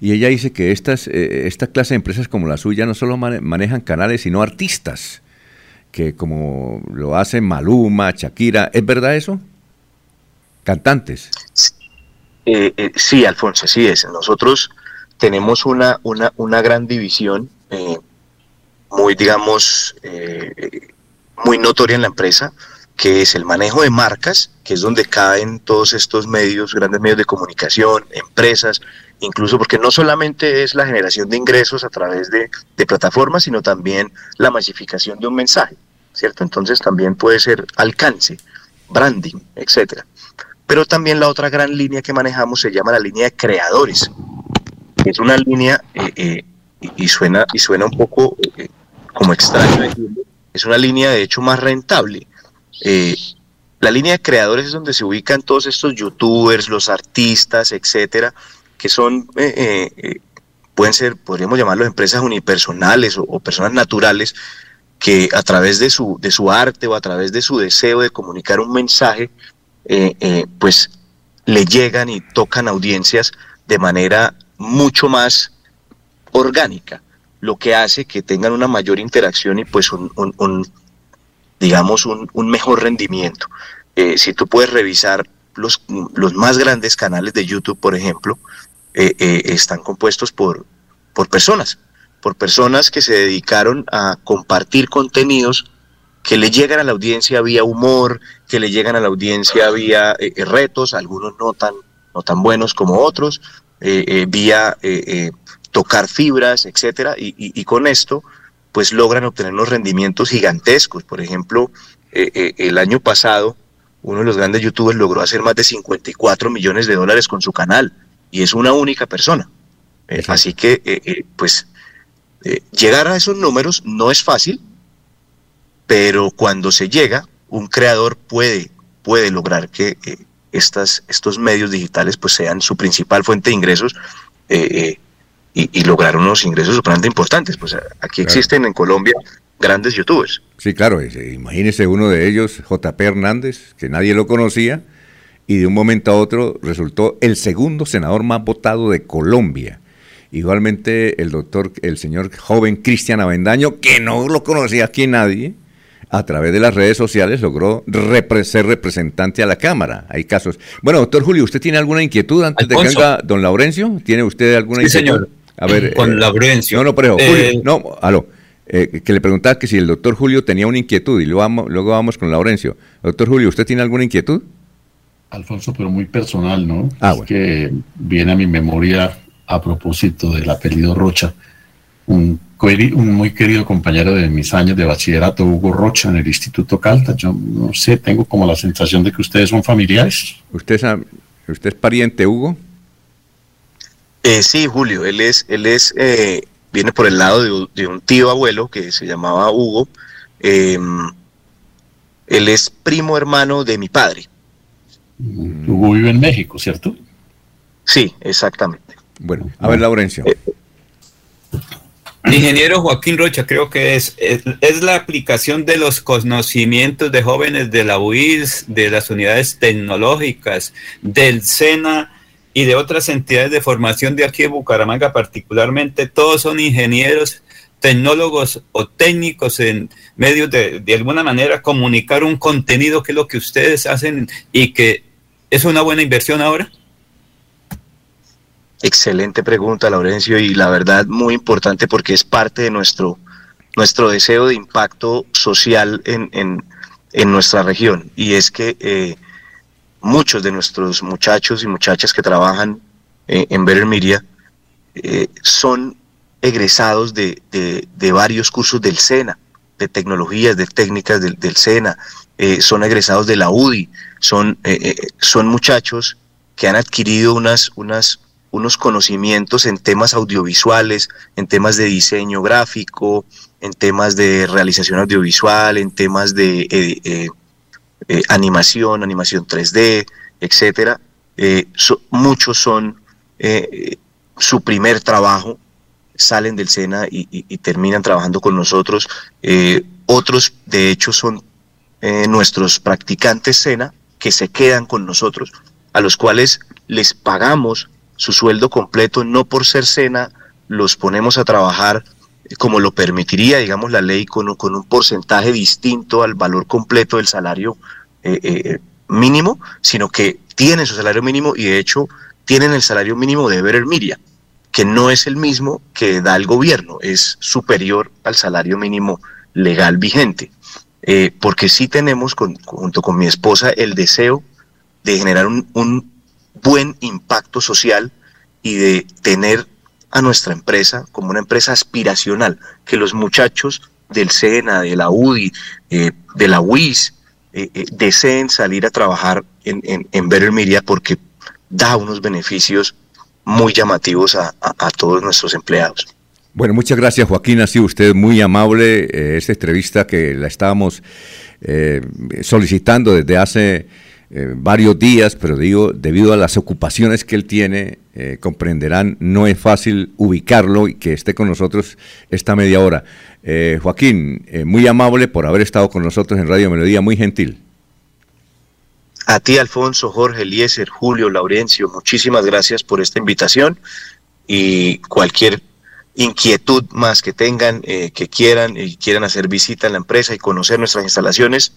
y 0.00 0.12
ella 0.12 0.28
dice 0.28 0.52
que 0.52 0.72
estas, 0.72 1.06
eh, 1.06 1.46
esta 1.46 1.68
clase 1.68 1.94
de 1.94 1.96
empresas 1.96 2.28
como 2.28 2.48
la 2.48 2.56
suya 2.56 2.84
no 2.84 2.94
solo 2.94 3.16
manejan 3.16 3.80
canales, 3.80 4.22
sino 4.22 4.42
artistas 4.42 5.22
que 5.96 6.14
como 6.14 6.82
lo 6.92 7.16
hacen 7.16 7.42
Maluma, 7.42 8.10
Shakira, 8.10 8.70
¿es 8.74 8.84
verdad 8.84 9.16
eso? 9.16 9.40
Cantantes. 10.62 11.30
Eh, 12.44 12.74
eh, 12.76 12.92
sí, 12.94 13.24
Alfonso, 13.24 13.64
así 13.64 13.86
es. 13.86 14.06
Nosotros 14.12 14.68
tenemos 15.18 15.66
una, 15.66 16.00
una, 16.02 16.32
una 16.36 16.62
gran 16.62 16.86
división 16.86 17.50
eh, 17.70 17.98
muy, 18.90 19.14
digamos, 19.14 19.96
muy 21.44 21.58
notoria 21.58 21.96
en 21.96 22.02
la 22.02 22.06
empresa, 22.06 22.52
que 22.96 23.22
es 23.22 23.34
el 23.34 23.44
manejo 23.44 23.82
de 23.82 23.90
marcas, 23.90 24.50
que 24.64 24.74
es 24.74 24.80
donde 24.80 25.04
caen 25.04 25.60
todos 25.60 25.92
estos 25.92 26.26
medios, 26.26 26.74
grandes 26.74 27.00
medios 27.00 27.18
de 27.18 27.24
comunicación, 27.24 28.06
empresas, 28.10 28.80
incluso 29.20 29.58
porque 29.58 29.78
no 29.78 29.90
solamente 29.90 30.62
es 30.62 30.74
la 30.74 30.86
generación 30.86 31.28
de 31.28 31.36
ingresos 31.36 31.84
a 31.84 31.88
través 31.88 32.30
de, 32.30 32.48
de 32.76 32.86
plataformas, 32.86 33.44
sino 33.44 33.60
también 33.60 34.12
la 34.38 34.50
masificación 34.50 35.18
de 35.18 35.26
un 35.26 35.34
mensaje. 35.34 35.76
¿cierto? 36.16 36.42
Entonces 36.42 36.80
también 36.80 37.14
puede 37.14 37.38
ser 37.38 37.66
alcance, 37.76 38.38
branding, 38.88 39.36
etcétera. 39.54 40.06
Pero 40.66 40.84
también 40.84 41.20
la 41.20 41.28
otra 41.28 41.50
gran 41.50 41.76
línea 41.76 42.02
que 42.02 42.12
manejamos 42.12 42.60
se 42.60 42.72
llama 42.72 42.92
la 42.92 42.98
línea 42.98 43.26
de 43.26 43.36
creadores. 43.36 44.10
Es 45.06 45.20
una 45.20 45.36
línea, 45.36 45.80
eh, 45.94 46.12
eh, 46.16 46.44
y, 46.96 47.08
suena, 47.08 47.46
y 47.52 47.60
suena 47.60 47.84
un 47.84 47.96
poco 47.96 48.36
eh, 48.56 48.68
como 49.14 49.32
extraño 49.32 49.88
es 50.52 50.64
una 50.64 50.76
línea 50.76 51.10
de 51.10 51.22
hecho 51.22 51.40
más 51.40 51.60
rentable. 51.60 52.26
la 53.80 53.90
línea 53.90 54.12
de 54.12 54.22
creadores 54.22 54.66
es 54.66 54.72
donde 54.72 54.94
se 54.94 55.04
ubican 55.04 55.42
todos 55.42 55.66
estos 55.66 55.94
youtubers, 55.94 56.68
los 56.68 56.88
artistas, 56.88 57.72
etcétera, 57.72 58.34
que 58.78 58.88
son, 58.88 59.28
pueden 60.74 60.94
ser, 60.94 61.16
podríamos 61.16 61.58
llamarlos 61.58 61.86
empresas 61.86 62.22
unipersonales 62.22 63.18
o 63.18 63.38
personas 63.38 63.72
naturales, 63.74 64.34
que 64.98 65.28
a 65.34 65.42
través 65.42 65.78
de 65.78 65.90
su, 65.90 66.16
de 66.20 66.30
su 66.30 66.50
arte 66.50 66.86
o 66.86 66.94
a 66.94 67.02
través 67.02 67.32
de 67.32 67.42
su 67.42 67.58
deseo 67.58 68.00
de 68.00 68.08
comunicar 68.08 68.58
un 68.58 68.72
mensaje, 68.72 69.30
pues 70.58 70.90
le 71.44 71.66
llegan 71.66 72.08
y 72.08 72.22
tocan 72.32 72.66
audiencias 72.66 73.32
de 73.68 73.78
manera 73.78 74.34
mucho 74.58 75.08
más 75.08 75.52
orgánica, 76.32 77.02
lo 77.40 77.56
que 77.56 77.74
hace 77.74 78.04
que 78.04 78.22
tengan 78.22 78.52
una 78.52 78.68
mayor 78.68 78.98
interacción 78.98 79.58
y 79.58 79.64
pues 79.64 79.92
un, 79.92 80.66
digamos, 81.60 82.06
un, 82.06 82.48
mejor 82.48 82.82
rendimiento. 82.82 83.46
Eh, 83.94 84.18
si 84.18 84.32
tú 84.32 84.46
puedes 84.46 84.70
revisar 84.70 85.28
los, 85.54 85.82
los 86.14 86.34
más 86.34 86.58
grandes 86.58 86.96
canales 86.96 87.32
de 87.32 87.46
YouTube, 87.46 87.78
por 87.78 87.94
ejemplo, 87.94 88.38
están 88.92 89.82
compuestos 89.82 90.32
por, 90.32 90.64
por 91.12 91.28
personas 91.28 91.78
por 92.26 92.34
personas 92.34 92.90
que 92.90 93.02
se 93.02 93.12
dedicaron 93.12 93.84
a 93.92 94.16
compartir 94.24 94.88
contenidos 94.88 95.70
que 96.24 96.36
le 96.36 96.50
llegan 96.50 96.80
a 96.80 96.82
la 96.82 96.90
audiencia 96.90 97.40
vía 97.40 97.62
humor, 97.62 98.20
que 98.48 98.58
le 98.58 98.72
llegan 98.72 98.96
a 98.96 99.00
la 99.00 99.06
audiencia 99.06 99.70
vía 99.70 100.16
eh, 100.18 100.32
eh, 100.34 100.44
retos, 100.44 100.92
algunos 100.92 101.34
no 101.38 101.52
tan, 101.52 101.72
no 102.12 102.22
tan 102.22 102.42
buenos 102.42 102.74
como 102.74 102.98
otros, 102.98 103.40
eh, 103.40 103.65
vía 103.80 104.76
tocar 105.70 106.08
fibras, 106.08 106.66
etcétera, 106.66 107.14
y, 107.18 107.64
con 107.64 107.86
esto 107.86 108.22
pues 108.72 108.92
logran 108.92 109.24
obtener 109.24 109.54
unos 109.54 109.70
rendimientos 109.70 110.30
gigantescos. 110.30 111.02
Por 111.04 111.20
ejemplo, 111.20 111.70
el 112.12 112.78
año 112.78 113.00
pasado 113.00 113.56
uno 114.02 114.20
de 114.20 114.24
los 114.24 114.36
grandes 114.36 114.62
youtubers 114.62 114.98
logró 114.98 115.20
hacer 115.20 115.42
más 115.42 115.54
de 115.54 115.64
54 115.64 116.50
millones 116.50 116.86
de 116.86 116.94
dólares 116.94 117.26
con 117.26 117.42
su 117.42 117.52
canal 117.52 117.92
y 118.30 118.42
es 118.42 118.54
una 118.54 118.72
única 118.72 119.06
persona. 119.06 119.48
así 120.28 120.52
que 120.54 121.24
pues 121.36 121.66
eh, 122.44 122.62
llegar 122.70 123.08
a 123.08 123.16
esos 123.16 123.36
números 123.36 123.82
no 123.84 124.12
es 124.12 124.22
fácil, 124.22 124.60
pero 125.88 126.30
cuando 126.30 126.70
se 126.70 126.88
llega, 126.88 127.28
un 127.48 127.66
creador 127.66 128.16
puede, 128.16 128.70
puede 129.02 129.32
lograr 129.32 129.68
que 129.68 129.98
eh, 130.06 130.16
estas, 130.56 131.04
estos 131.08 131.38
medios 131.38 131.70
digitales 131.70 132.16
pues 132.16 132.34
sean 132.34 132.60
su 132.60 132.76
principal 132.76 133.24
fuente 133.24 133.50
de 133.50 133.56
ingresos 133.56 133.94
eh, 134.48 134.98
y, 135.54 135.84
lograr 135.84 136.16
unos 136.16 136.44
ingresos 136.44 136.76
bastante 136.82 137.08
importantes. 137.08 137.56
Pues 137.56 137.76
aquí 138.00 138.20
existen 138.20 138.64
en 138.66 138.72
Colombia 138.72 139.14
grandes 139.58 139.94
youtubers. 139.94 140.42
Sí, 140.58 140.74
claro, 140.74 141.00
imagínese 141.02 141.86
uno 141.86 142.08
de 142.08 142.28
ellos, 142.28 142.62
JP 142.68 143.00
Hernández, 143.00 143.74
que 143.78 143.88
nadie 143.88 144.14
lo 144.14 144.26
conocía, 144.26 144.82
y 145.46 145.56
de 145.56 145.66
un 145.66 145.74
momento 145.74 146.10
a 146.10 146.16
otro 146.16 146.58
resultó 146.62 147.16
el 147.20 147.36
segundo 147.36 147.86
senador 147.86 148.22
más 148.22 148.44
votado 148.44 148.90
de 148.90 149.04
Colombia. 149.04 149.80
Igualmente 150.32 151.22
el 151.22 151.30
doctor, 151.30 151.72
el 151.82 151.98
señor 151.98 152.34
joven 152.36 152.76
Cristian 152.76 153.20
Avendaño, 153.20 153.80
que 153.80 154.00
no 154.00 154.28
lo 154.28 154.42
conocía 154.42 154.86
aquí 154.86 155.06
nadie, 155.06 155.54
a 156.08 156.24
través 156.24 156.52
de 156.52 156.60
las 156.60 156.74
redes 156.74 156.96
sociales 156.96 157.40
logró 157.40 157.84
ser 158.44 158.66
representante 158.66 159.42
a 159.42 159.46
la 159.46 159.56
Cámara. 159.56 160.06
Hay 160.08 160.24
casos. 160.24 160.58
Bueno, 160.82 161.00
doctor 161.00 161.22
Julio, 161.22 161.44
¿usted 161.44 161.60
tiene 161.60 161.78
alguna 161.78 162.02
inquietud 162.02 162.44
antes 162.44 162.68
de 162.68 162.76
que 162.76 162.82
venga 162.82 163.20
don 163.22 163.42
Laurencio? 163.42 164.00
¿Tiene 164.04 164.22
usted 164.22 164.54
alguna 164.54 164.82
sí, 164.82 164.88
señor. 164.88 165.28
A 165.58 165.66
ver, 165.66 165.94
con 165.94 166.12
eh, 166.12 166.16
Laurencio. 166.16 166.78
No, 166.78 166.84
no, 166.84 166.94
pero 166.94 167.14
Julio, 167.14 167.36
eh, 167.36 167.60
no, 167.62 167.96
aló. 168.00 168.26
Eh, 168.68 169.00
que 169.04 169.12
le 169.12 169.20
preguntaba 169.20 169.58
que 169.58 169.66
si 169.66 169.76
el 169.76 169.86
doctor 169.86 170.14
Julio 170.14 170.44
tenía 170.44 170.66
una 170.66 170.78
inquietud 170.78 171.20
y 171.20 171.24
luego 171.24 171.40
vamos, 171.40 171.66
luego 171.68 171.90
vamos 171.90 172.18
con 172.18 172.30
Laurencio. 172.30 172.76
Doctor 173.02 173.28
Julio, 173.28 173.48
¿usted 173.48 173.64
tiene 173.64 173.82
alguna 173.82 174.04
inquietud? 174.04 174.42
Alfonso, 175.30 175.72
pero 175.72 175.90
muy 175.90 176.04
personal, 176.04 176.66
¿no? 176.66 176.88
Ah, 177.00 177.14
es 177.16 177.22
que 177.22 177.72
viene 177.94 178.32
a 178.32 178.36
mi 178.36 178.46
memoria 178.46 179.16
a 179.46 179.62
propósito 179.62 180.32
del 180.32 180.48
apellido 180.50 180.94
Rocha, 180.94 181.32
un, 182.06 182.38
un, 182.60 183.12
muy 183.12 183.32
querido 183.34 183.64
compañero 183.64 184.14
de 184.14 184.28
mis 184.28 184.52
años 184.54 184.76
de 184.76 184.84
bachillerato, 184.84 185.44
Hugo 185.44 185.72
Rocha, 185.72 186.08
en 186.08 186.16
el 186.16 186.26
Instituto 186.26 186.80
Calta. 186.80 187.14
Yo 187.16 187.32
no 187.32 187.72
sé, 187.74 187.96
tengo 187.96 188.24
como 188.24 188.46
la 188.46 188.56
sensación 188.56 189.02
de 189.02 189.12
que 189.12 189.20
ustedes 189.20 189.50
son 189.50 189.62
familiares. 189.62 190.36
¿Usted 190.52 190.76
es, 190.76 190.82
usted 191.48 191.68
es 191.70 191.74
pariente, 191.74 192.26
Hugo? 192.26 192.56
Eh, 194.22 194.42
sí, 194.42 194.66
Julio, 194.66 195.04
él 195.04 195.20
es, 195.20 195.44
él 195.48 195.66
es, 195.66 195.94
eh, 195.96 196.42
viene 196.72 196.92
por 196.92 197.06
el 197.06 197.18
lado 197.18 197.68
de, 197.74 197.86
un 197.86 198.00
tío 198.00 198.30
abuelo 198.30 198.68
que 198.68 198.90
se 198.90 199.06
llamaba 199.06 199.50
Hugo. 199.50 199.88
Em, 200.40 201.10
él 202.26 202.48
es 202.48 202.70
primo 202.70 203.16
hermano 203.16 203.64
de 203.64 203.78
mi 203.78 203.88
padre. 203.88 204.26
Hugo 205.18 205.92
vive 205.92 206.10
en 206.10 206.20
México, 206.20 206.58
¿cierto? 206.58 206.96
Sí, 207.84 208.14
exactamente. 208.20 208.96
Bueno, 209.20 209.50
a 209.58 209.68
ver, 209.68 209.80
Laurencio. 209.80 210.24
Ingeniero 212.32 212.80
Joaquín 212.80 213.18
Rocha, 213.18 213.46
creo 213.46 213.70
que 213.70 213.94
es, 213.94 214.16
es, 214.18 214.82
la 214.82 214.96
aplicación 214.96 215.64
de 215.64 215.76
los 215.76 216.00
conocimientos 216.00 217.12
de 217.12 217.22
jóvenes 217.22 217.70
de 217.70 217.84
la 217.84 217.98
UIS, 217.98 218.64
de 218.68 218.90
las 218.90 219.10
unidades 219.10 219.58
tecnológicas, 219.58 220.74
del 221.02 221.42
SENA 221.42 222.12
y 222.52 222.64
de 222.64 222.74
otras 222.74 223.08
entidades 223.08 223.50
de 223.52 223.60
formación 223.60 224.16
de 224.16 224.24
aquí 224.24 224.42
de 224.42 224.48
Bucaramanga 224.48 225.12
particularmente. 225.12 226.08
Todos 226.08 226.42
son 226.42 226.58
ingenieros, 226.58 227.42
tecnólogos 227.80 228.62
o 228.72 228.88
técnicos 228.88 229.60
en 229.60 229.88
medios 230.16 230.50
de, 230.50 230.80
de 230.80 230.94
alguna 230.94 231.22
manera, 231.22 231.62
comunicar 231.62 232.24
un 232.24 232.36
contenido 232.36 233.02
que 233.02 233.12
es 233.12 233.16
lo 233.16 233.28
que 233.28 233.38
ustedes 233.38 233.86
hacen 233.86 234.28
y 234.52 234.72
que 234.72 235.04
es 235.50 235.64
una 235.64 235.82
buena 235.82 236.02
inversión 236.02 236.42
ahora. 236.42 236.70
Excelente 238.86 239.42
pregunta, 239.42 239.90
Laurencio, 239.90 240.38
y 240.38 240.54
la 240.54 240.68
verdad 240.68 241.06
muy 241.06 241.34
importante 241.34 241.88
porque 241.88 242.14
es 242.14 242.22
parte 242.22 242.62
de 242.62 242.70
nuestro, 242.70 243.18
nuestro 243.74 244.08
deseo 244.08 244.46
de 244.46 244.54
impacto 244.54 245.26
social 245.32 246.00
en, 246.04 246.30
en, 247.12 247.32
nuestra 247.32 247.64
región. 247.64 248.12
Y 248.14 248.34
es 248.34 248.52
que 248.52 248.76
eh, 248.78 249.16
muchos 250.02 250.44
de 250.44 250.52
nuestros 250.52 251.02
muchachos 251.02 251.64
y 251.64 251.66
muchachas 251.66 252.12
que 252.12 252.22
trabajan 252.22 252.80
eh, 253.26 253.48
en 253.50 253.64
Better 253.64 254.22
eh, 254.94 255.26
son 255.42 255.96
egresados 256.40 257.12
de, 257.12 257.42
de, 257.50 258.12
varios 258.12 258.52
cursos 258.52 258.80
del 258.80 258.98
SENA, 258.98 259.36
de 259.80 259.88
tecnologías, 259.88 260.56
de 260.56 260.64
técnicas 260.64 261.20
del, 261.20 261.34
del 261.40 261.56
SENA, 261.56 261.98
son 262.60 262.84
egresados 262.84 263.26
de 263.26 263.34
la 263.34 263.50
UDI, 263.50 263.88
son, 264.20 264.56
son 265.18 265.48
muchachos 265.48 266.16
que 266.54 266.68
han 266.68 266.76
adquirido 266.76 267.34
unas, 267.34 267.72
unas, 267.74 268.20
unos 268.56 268.78
conocimientos 268.78 269.66
en 269.66 269.76
temas 269.76 270.14
audiovisuales, 270.14 271.08
en 271.36 271.46
temas 271.46 271.76
de 271.76 271.84
diseño 271.84 272.42
gráfico, 272.42 273.24
en 273.60 273.72
temas 273.72 274.16
de 274.16 274.46
realización 274.46 274.98
audiovisual, 274.98 275.76
en 275.76 275.90
temas 275.90 276.34
de 276.34 276.62
eh, 276.62 277.00
eh, 277.04 277.28
eh, 278.08 278.22
animación, 278.28 279.02
animación 279.02 279.46
3D, 279.46 280.06
etcétera. 280.40 281.00
muchos 282.10 282.58
son 282.58 282.96
su 284.38 284.60
primer 284.62 285.00
trabajo, 285.00 285.58
salen 286.14 286.56
del 286.56 286.68
SENA 286.68 287.06
y, 287.10 287.58
terminan 287.58 288.02
trabajando 288.02 288.40
con 288.40 288.56
nosotros. 288.56 289.06
otros, 290.06 290.54
de 290.64 290.90
hecho, 290.90 291.12
son 291.12 291.42
nuestros 292.28 292.80
practicantes 292.80 293.58
SENA 293.58 293.92
que 294.18 294.32
se 294.32 294.48
quedan 294.48 294.86
con 294.86 295.04
nosotros, 295.04 295.52
a 295.92 296.00
los 296.00 296.16
cuales 296.16 296.60
les 296.88 297.12
pagamos 297.12 297.90
su 298.16 298.32
sueldo 298.32 298.70
completo, 298.70 299.24
no 299.24 299.44
por 299.44 299.64
ser 299.64 299.86
cena, 299.86 300.30
los 300.68 300.96
ponemos 300.96 301.38
a 301.38 301.44
trabajar 301.44 302.04
como 302.58 302.80
lo 302.80 302.92
permitiría, 302.92 303.58
digamos, 303.58 303.90
la 303.90 304.00
ley 304.00 304.24
con, 304.24 304.54
con 304.54 304.74
un 304.74 304.84
porcentaje 304.84 305.52
distinto 305.52 306.22
al 306.22 306.34
valor 306.34 306.66
completo 306.66 307.16
del 307.16 307.26
salario 307.26 307.76
eh, 308.22 308.38
eh, 308.42 308.78
mínimo, 309.08 309.58
sino 309.80 310.08
que 310.08 310.38
tienen 310.54 310.86
su 310.86 310.94
salario 310.94 311.22
mínimo 311.22 311.54
y 311.56 311.64
de 311.64 311.78
hecho 311.78 312.08
tienen 312.44 312.72
el 312.72 312.82
salario 312.82 313.16
mínimo 313.16 313.48
de 313.48 313.58
Ever 313.58 313.84
Miria, 313.86 314.18
que 314.70 314.84
no 314.84 315.10
es 315.10 315.26
el 315.26 315.36
mismo 315.36 315.82
que 315.92 316.22
da 316.22 316.36
el 316.36 316.46
gobierno, 316.46 316.98
es 317.00 317.36
superior 317.40 318.12
al 318.24 318.36
salario 318.36 318.78
mínimo 318.78 319.20
legal 319.54 319.96
vigente. 319.98 320.50
Eh, 321.02 321.32
porque 321.40 321.68
sí 321.68 321.88
tenemos, 321.88 322.34
junto 322.34 323.02
con 323.02 323.16
mi 323.16 323.26
esposa, 323.26 323.70
el 323.70 323.94
deseo 323.94 324.42
de 325.04 325.18
generar 325.18 325.46
un 325.46 326.15
buen 326.66 326.96
impacto 327.00 327.60
social 327.60 328.12
y 328.62 328.74
de 328.74 329.06
tener 329.22 329.66
a 330.10 330.22
nuestra 330.22 330.52
empresa 330.52 331.04
como 331.12 331.30
una 331.30 331.38
empresa 331.38 331.72
aspiracional, 331.72 332.58
que 332.84 332.96
los 332.96 333.14
muchachos 333.14 333.82
del 334.10 334.30
SENA, 334.30 334.82
de 334.82 334.96
la 334.96 335.10
UDI, 335.10 335.52
eh, 335.90 336.12
de 336.34 336.48
la 336.48 336.60
UIS, 336.60 337.14
eh, 337.52 337.68
eh, 337.74 337.84
deseen 337.92 338.50
salir 338.50 338.86
a 338.86 338.90
trabajar 338.90 339.44
en, 339.64 339.80
en, 339.84 340.08
en 340.12 340.84
porque 340.84 341.18
da 341.68 341.96
unos 341.96 342.20
beneficios 342.20 342.94
muy 343.44 343.72
llamativos 343.72 344.34
a, 344.34 344.52
todos 344.96 345.22
nuestros 345.22 345.54
empleados. 345.54 346.06
Bueno, 346.52 346.74
muchas 346.74 346.96
gracias 346.96 347.28
Joaquín, 347.28 347.60
ha 347.60 347.66
sido 347.66 347.84
usted 347.84 348.14
muy 348.14 348.40
amable. 348.40 349.36
esta 349.36 349.52
entrevista 349.52 350.06
que 350.06 350.34
la 350.34 350.48
estábamos 350.48 351.02
solicitando 352.42 353.14
desde 353.14 353.36
hace 353.36 353.86
eh, 354.28 354.54
varios 354.56 354.98
días, 354.98 355.36
pero 355.36 355.56
digo, 355.56 355.92
debido 355.92 356.32
a 356.32 356.36
las 356.36 356.56
ocupaciones 356.56 357.24
que 357.24 357.36
él 357.36 357.44
tiene, 357.44 357.98
eh, 358.14 358.38
comprenderán, 358.40 359.16
no 359.20 359.46
es 359.46 359.56
fácil 359.56 360.12
ubicarlo 360.16 360.88
y 360.88 360.94
que 360.94 361.12
esté 361.12 361.32
con 361.32 361.46
nosotros 361.48 361.96
esta 362.30 362.56
media 362.56 362.80
hora. 362.80 363.04
Eh, 363.44 363.78
Joaquín, 363.80 364.44
muy 364.64 364.84
amable 364.88 365.28
por 365.28 365.46
haber 365.46 365.62
estado 365.62 365.88
con 365.90 366.02
nosotros 366.02 366.40
en 366.40 366.48
Radio 366.48 366.70
Melodía, 366.70 367.00
muy 367.00 367.16
gentil. 367.16 367.58
A 369.26 369.38
ti, 369.38 369.58
Alfonso, 369.58 370.10
Jorge, 370.10 370.42
Eliezer, 370.42 370.88
Julio, 370.88 371.30
Laurencio, 371.30 371.88
muchísimas 371.88 372.44
gracias 372.44 372.82
por 372.82 373.00
esta 373.00 373.20
invitación 373.20 373.78
y 374.48 374.98
cualquier 374.98 375.62
inquietud 376.16 376.84
más 376.90 377.22
que 377.22 377.32
tengan, 377.32 377.82
que 377.82 378.28
quieran 378.28 378.76
y 378.76 378.96
quieran 378.96 379.22
hacer 379.22 379.46
visita 379.46 379.86
en 379.86 379.92
la 379.92 379.98
empresa 379.98 380.34
y 380.34 380.38
conocer 380.38 380.78
nuestras 380.78 381.04
instalaciones, 381.04 381.72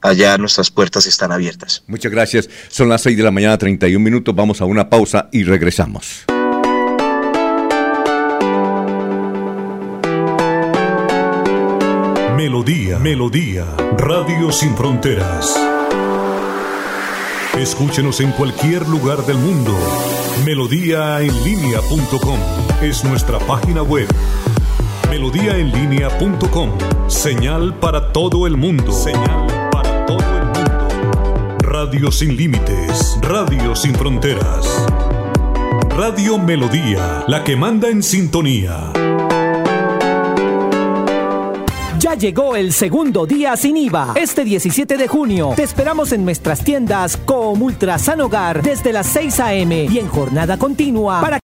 allá 0.00 0.36
nuestras 0.38 0.70
puertas 0.70 1.06
están 1.06 1.32
abiertas. 1.32 1.82
Muchas 1.86 2.10
gracias. 2.12 2.48
Son 2.68 2.88
las 2.88 3.02
6 3.02 3.16
de 3.16 3.22
la 3.22 3.30
mañana, 3.30 3.58
31 3.58 4.02
minutos. 4.02 4.34
Vamos 4.34 4.60
a 4.60 4.64
una 4.64 4.88
pausa 4.88 5.28
y 5.32 5.44
regresamos. 5.44 6.24
Melodía, 12.36 12.98
Melodía, 12.98 13.66
Radio 13.98 14.50
Sin 14.50 14.74
Fronteras. 14.76 15.54
Escúchenos 17.58 18.20
en 18.20 18.32
cualquier 18.32 18.88
lugar 18.88 19.26
del 19.26 19.36
mundo. 19.36 19.76
Melodíaenlínea.com 20.46 22.38
es 22.80 23.04
nuestra 23.04 23.38
página 23.40 23.82
web. 23.82 24.08
Melodíaenlínea.com. 25.10 26.70
Señal 27.08 27.74
para 27.74 28.12
todo 28.12 28.46
el 28.46 28.56
mundo. 28.56 28.90
Señal 28.92 29.49
Radio 31.58 32.10
sin 32.10 32.36
límites, 32.36 33.18
Radio 33.22 33.74
sin 33.76 33.94
fronteras. 33.94 34.86
Radio 35.96 36.38
Melodía, 36.38 37.24
la 37.26 37.44
que 37.44 37.56
manda 37.56 37.88
en 37.88 38.02
sintonía. 38.02 38.92
Ya 42.00 42.14
llegó 42.14 42.56
el 42.56 42.72
segundo 42.72 43.26
día 43.26 43.54
sin 43.58 43.76
IVA. 43.76 44.14
Este 44.14 44.42
17 44.42 44.96
de 44.96 45.06
junio 45.06 45.52
te 45.54 45.64
esperamos 45.64 46.12
en 46.12 46.24
nuestras 46.24 46.64
tiendas 46.64 47.18
como 47.18 47.66
Ultrasan 47.66 48.22
Hogar 48.22 48.62
desde 48.62 48.94
las 48.94 49.06
6 49.08 49.38
a.m. 49.40 49.84
y 49.84 49.98
en 49.98 50.08
jornada 50.08 50.56
continua 50.56 51.20
para 51.20 51.38